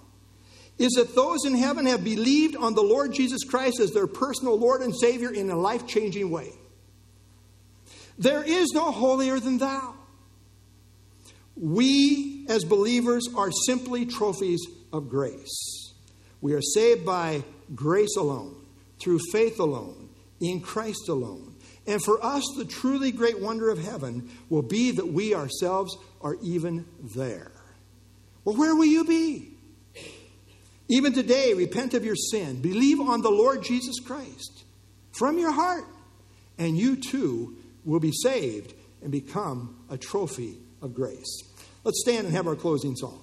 is 0.79 0.93
that 0.93 1.15
those 1.15 1.45
in 1.45 1.55
heaven 1.55 1.87
have 1.87 2.03
believed 2.03 2.57
on 2.57 2.75
the 2.75 2.83
Lord 2.83 3.13
Jesus 3.13 3.45
Christ 3.45 3.79
as 3.79 3.93
their 3.93 4.07
personal 4.07 4.59
Lord 4.59 4.81
and 4.81 4.95
Savior 4.95 5.33
in 5.33 5.51
a 5.51 5.57
life 5.57 5.87
changing 5.87 6.31
way. 6.31 6.53
There 8.19 8.43
is 8.43 8.71
no 8.73 8.91
holier 8.91 9.41
than 9.41 9.59
thou. 9.59 9.95
We, 11.57 12.47
as 12.49 12.65
believers, 12.65 13.29
are 13.35 13.51
simply 13.67 14.07
trophies 14.07 14.61
of 14.93 15.09
grace. 15.09 15.93
We 16.41 16.55
are 16.55 16.63
saved 16.63 17.05
by 17.05 17.45
grace 17.75 18.17
alone, 18.17 18.57
through 19.01 19.21
faith 19.31 19.59
alone, 19.59 20.09
in 20.41 20.61
Christ 20.61 21.09
alone. 21.09 21.55
And 21.87 22.03
for 22.03 22.25
us, 22.25 22.45
the 22.57 22.65
truly 22.65 23.13
great 23.13 23.41
wonder 23.41 23.71
of 23.71 23.79
heaven 23.79 24.31
will 24.49 24.63
be 24.63 24.93
that 24.93 25.13
we 25.13 25.35
ourselves 25.35 25.97
are 26.21 26.37
even 26.43 26.87
there. 27.15 27.53
Well, 28.45 28.57
where 28.57 28.75
will 28.75 28.87
you 28.87 29.05
be? 29.05 29.51
Even 30.89 31.13
today, 31.13 31.55
repent 31.55 31.95
of 31.95 32.05
your 32.05 32.17
sin, 32.17 32.61
believe 32.61 33.01
on 33.01 33.23
the 33.23 33.31
Lord 33.31 33.63
Jesus 33.63 33.99
Christ 34.01 34.65
from 35.13 35.39
your 35.39 35.53
heart, 35.53 35.85
and 36.59 36.77
you 36.77 36.97
too 36.97 37.57
will 37.85 38.01
be 38.01 38.13
saved 38.13 38.75
and 39.03 39.11
become 39.11 39.85
a 39.91 39.99
trophy 39.99 40.59
of 40.81 40.95
grace. 40.95 41.43
Let's 41.85 42.01
stand 42.03 42.27
and 42.27 42.35
have 42.35 42.47
our 42.47 42.57
closing 42.57 42.97
song. 42.97 43.22